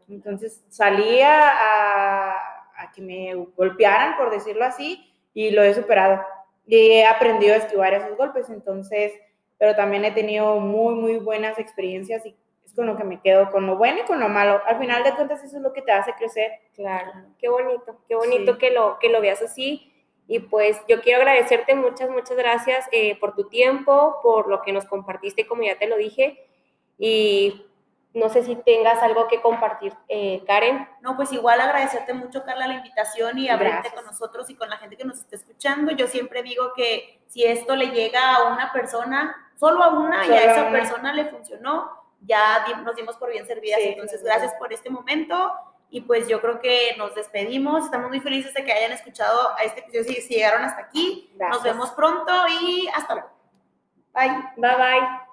Entonces 0.10 0.66
salía 0.70 1.52
a, 1.52 2.32
a 2.80 2.92
que 2.96 3.04
me 3.04 3.36
golpearan, 3.56 4.18
por 4.18 4.32
decirlo 4.32 4.66
así, 4.66 5.08
y 5.36 5.52
lo 5.52 5.62
he 5.62 5.76
superado. 5.76 6.20
Y 6.66 6.94
he 6.94 7.06
aprendido 7.06 7.54
a 7.54 7.58
esquivar 7.58 7.94
esos 7.94 8.18
golpes, 8.18 8.50
entonces, 8.50 9.14
pero 9.60 9.76
también 9.76 10.04
he 10.04 10.12
tenido 10.12 10.60
muy, 10.60 10.96
muy 10.96 11.18
buenas 11.18 11.60
experiencias 11.60 12.26
y 12.26 12.36
es 12.70 12.76
con 12.76 12.86
lo 12.86 12.96
que 12.96 13.04
me 13.04 13.20
quedo, 13.20 13.52
con 13.52 13.66
lo 13.66 13.78
bueno 13.78 14.00
y 14.02 14.06
con 14.06 14.20
lo 14.20 14.30
malo. 14.30 14.62
Al 14.66 14.78
final 14.78 15.04
de 15.04 15.14
cuentas, 15.14 15.44
eso 15.44 15.58
es 15.58 15.64
lo 15.64 15.74
que 15.74 15.82
te 15.82 15.92
hace 15.92 16.14
crecer. 16.14 16.52
Claro, 16.76 17.12
qué 17.40 17.50
bonito, 17.50 17.98
qué 18.08 18.16
bonito 18.16 18.58
que, 18.58 18.72
lo, 18.72 19.00
que 19.00 19.10
lo 19.10 19.22
veas 19.22 19.42
así. 19.42 19.94
Y 20.28 20.40
pues 20.40 20.80
yo 20.88 21.02
quiero 21.02 21.22
agradecerte 21.22 21.74
muchas, 21.74 22.10
muchas 22.10 22.38
gracias 22.38 22.88
eh, 22.92 23.18
por 23.20 23.34
tu 23.36 23.50
tiempo, 23.50 24.20
por 24.22 24.48
lo 24.48 24.62
que 24.62 24.72
nos 24.72 24.86
compartiste, 24.86 25.48
como 25.48 25.64
ya 25.64 25.78
te 25.80 25.88
lo 25.88 25.98
dije. 25.98 26.46
Y 27.00 27.66
no 28.14 28.30
sé 28.30 28.44
si 28.44 28.56
tengas 28.56 29.02
algo 29.02 29.28
que 29.28 29.42
compartir, 29.42 29.94
eh, 30.08 30.44
Karen. 30.46 30.88
No, 31.02 31.16
pues 31.16 31.32
igual 31.32 31.60
agradecerte 31.60 32.14
mucho, 32.14 32.44
Carla, 32.44 32.68
la 32.68 32.76
invitación 32.76 33.40
y 33.40 33.50
abrirte 33.50 33.90
con 33.92 34.06
nosotros 34.06 34.50
y 34.52 34.56
con 34.56 34.70
la 34.70 34.78
gente 34.78 34.98
que 34.98 35.06
nos 35.06 35.20
está 35.20 35.36
escuchando. 35.36 35.92
Yo 35.92 36.06
siempre 36.08 36.44
digo 36.44 36.74
que 36.76 37.22
si 37.28 37.44
esto 37.44 37.76
le 37.76 37.88
llega 37.88 38.36
a 38.36 38.54
una 38.54 38.72
persona, 38.72 39.36
solo 39.56 39.84
a 39.84 39.90
una, 39.90 40.28
y 40.28 40.32
a 40.32 40.52
esa 40.52 40.70
persona 40.70 41.14
le 41.14 41.26
funcionó, 41.26 42.00
ya 42.22 42.66
nos 42.84 42.96
dimos 42.96 43.16
por 43.18 43.32
bien 43.32 43.48
servidas. 43.48 43.80
Entonces, 43.82 44.24
gracias 44.24 44.54
por 44.56 44.72
este 44.74 44.90
momento. 44.90 45.54
Y 45.92 46.02
pues 46.02 46.28
yo 46.28 46.40
creo 46.40 46.60
que 46.60 46.96
nos 46.98 47.16
despedimos. 47.16 47.86
Estamos 47.86 48.10
muy 48.10 48.20
felices 48.20 48.54
de 48.54 48.64
que 48.64 48.72
hayan 48.72 48.92
escuchado 48.92 49.56
a 49.58 49.64
este 49.64 49.80
episodio 49.80 50.22
si, 50.22 50.34
llegaron 50.34 50.64
hasta 50.64 50.82
aquí. 50.82 51.32
Nos 51.38 51.64
vemos 51.64 51.90
pronto 51.92 52.32
y 52.62 52.88
hasta 52.94 53.16
luego. 53.16 53.30
Bye. 54.14 54.44
Bye 54.58 54.76
bye. 54.76 55.29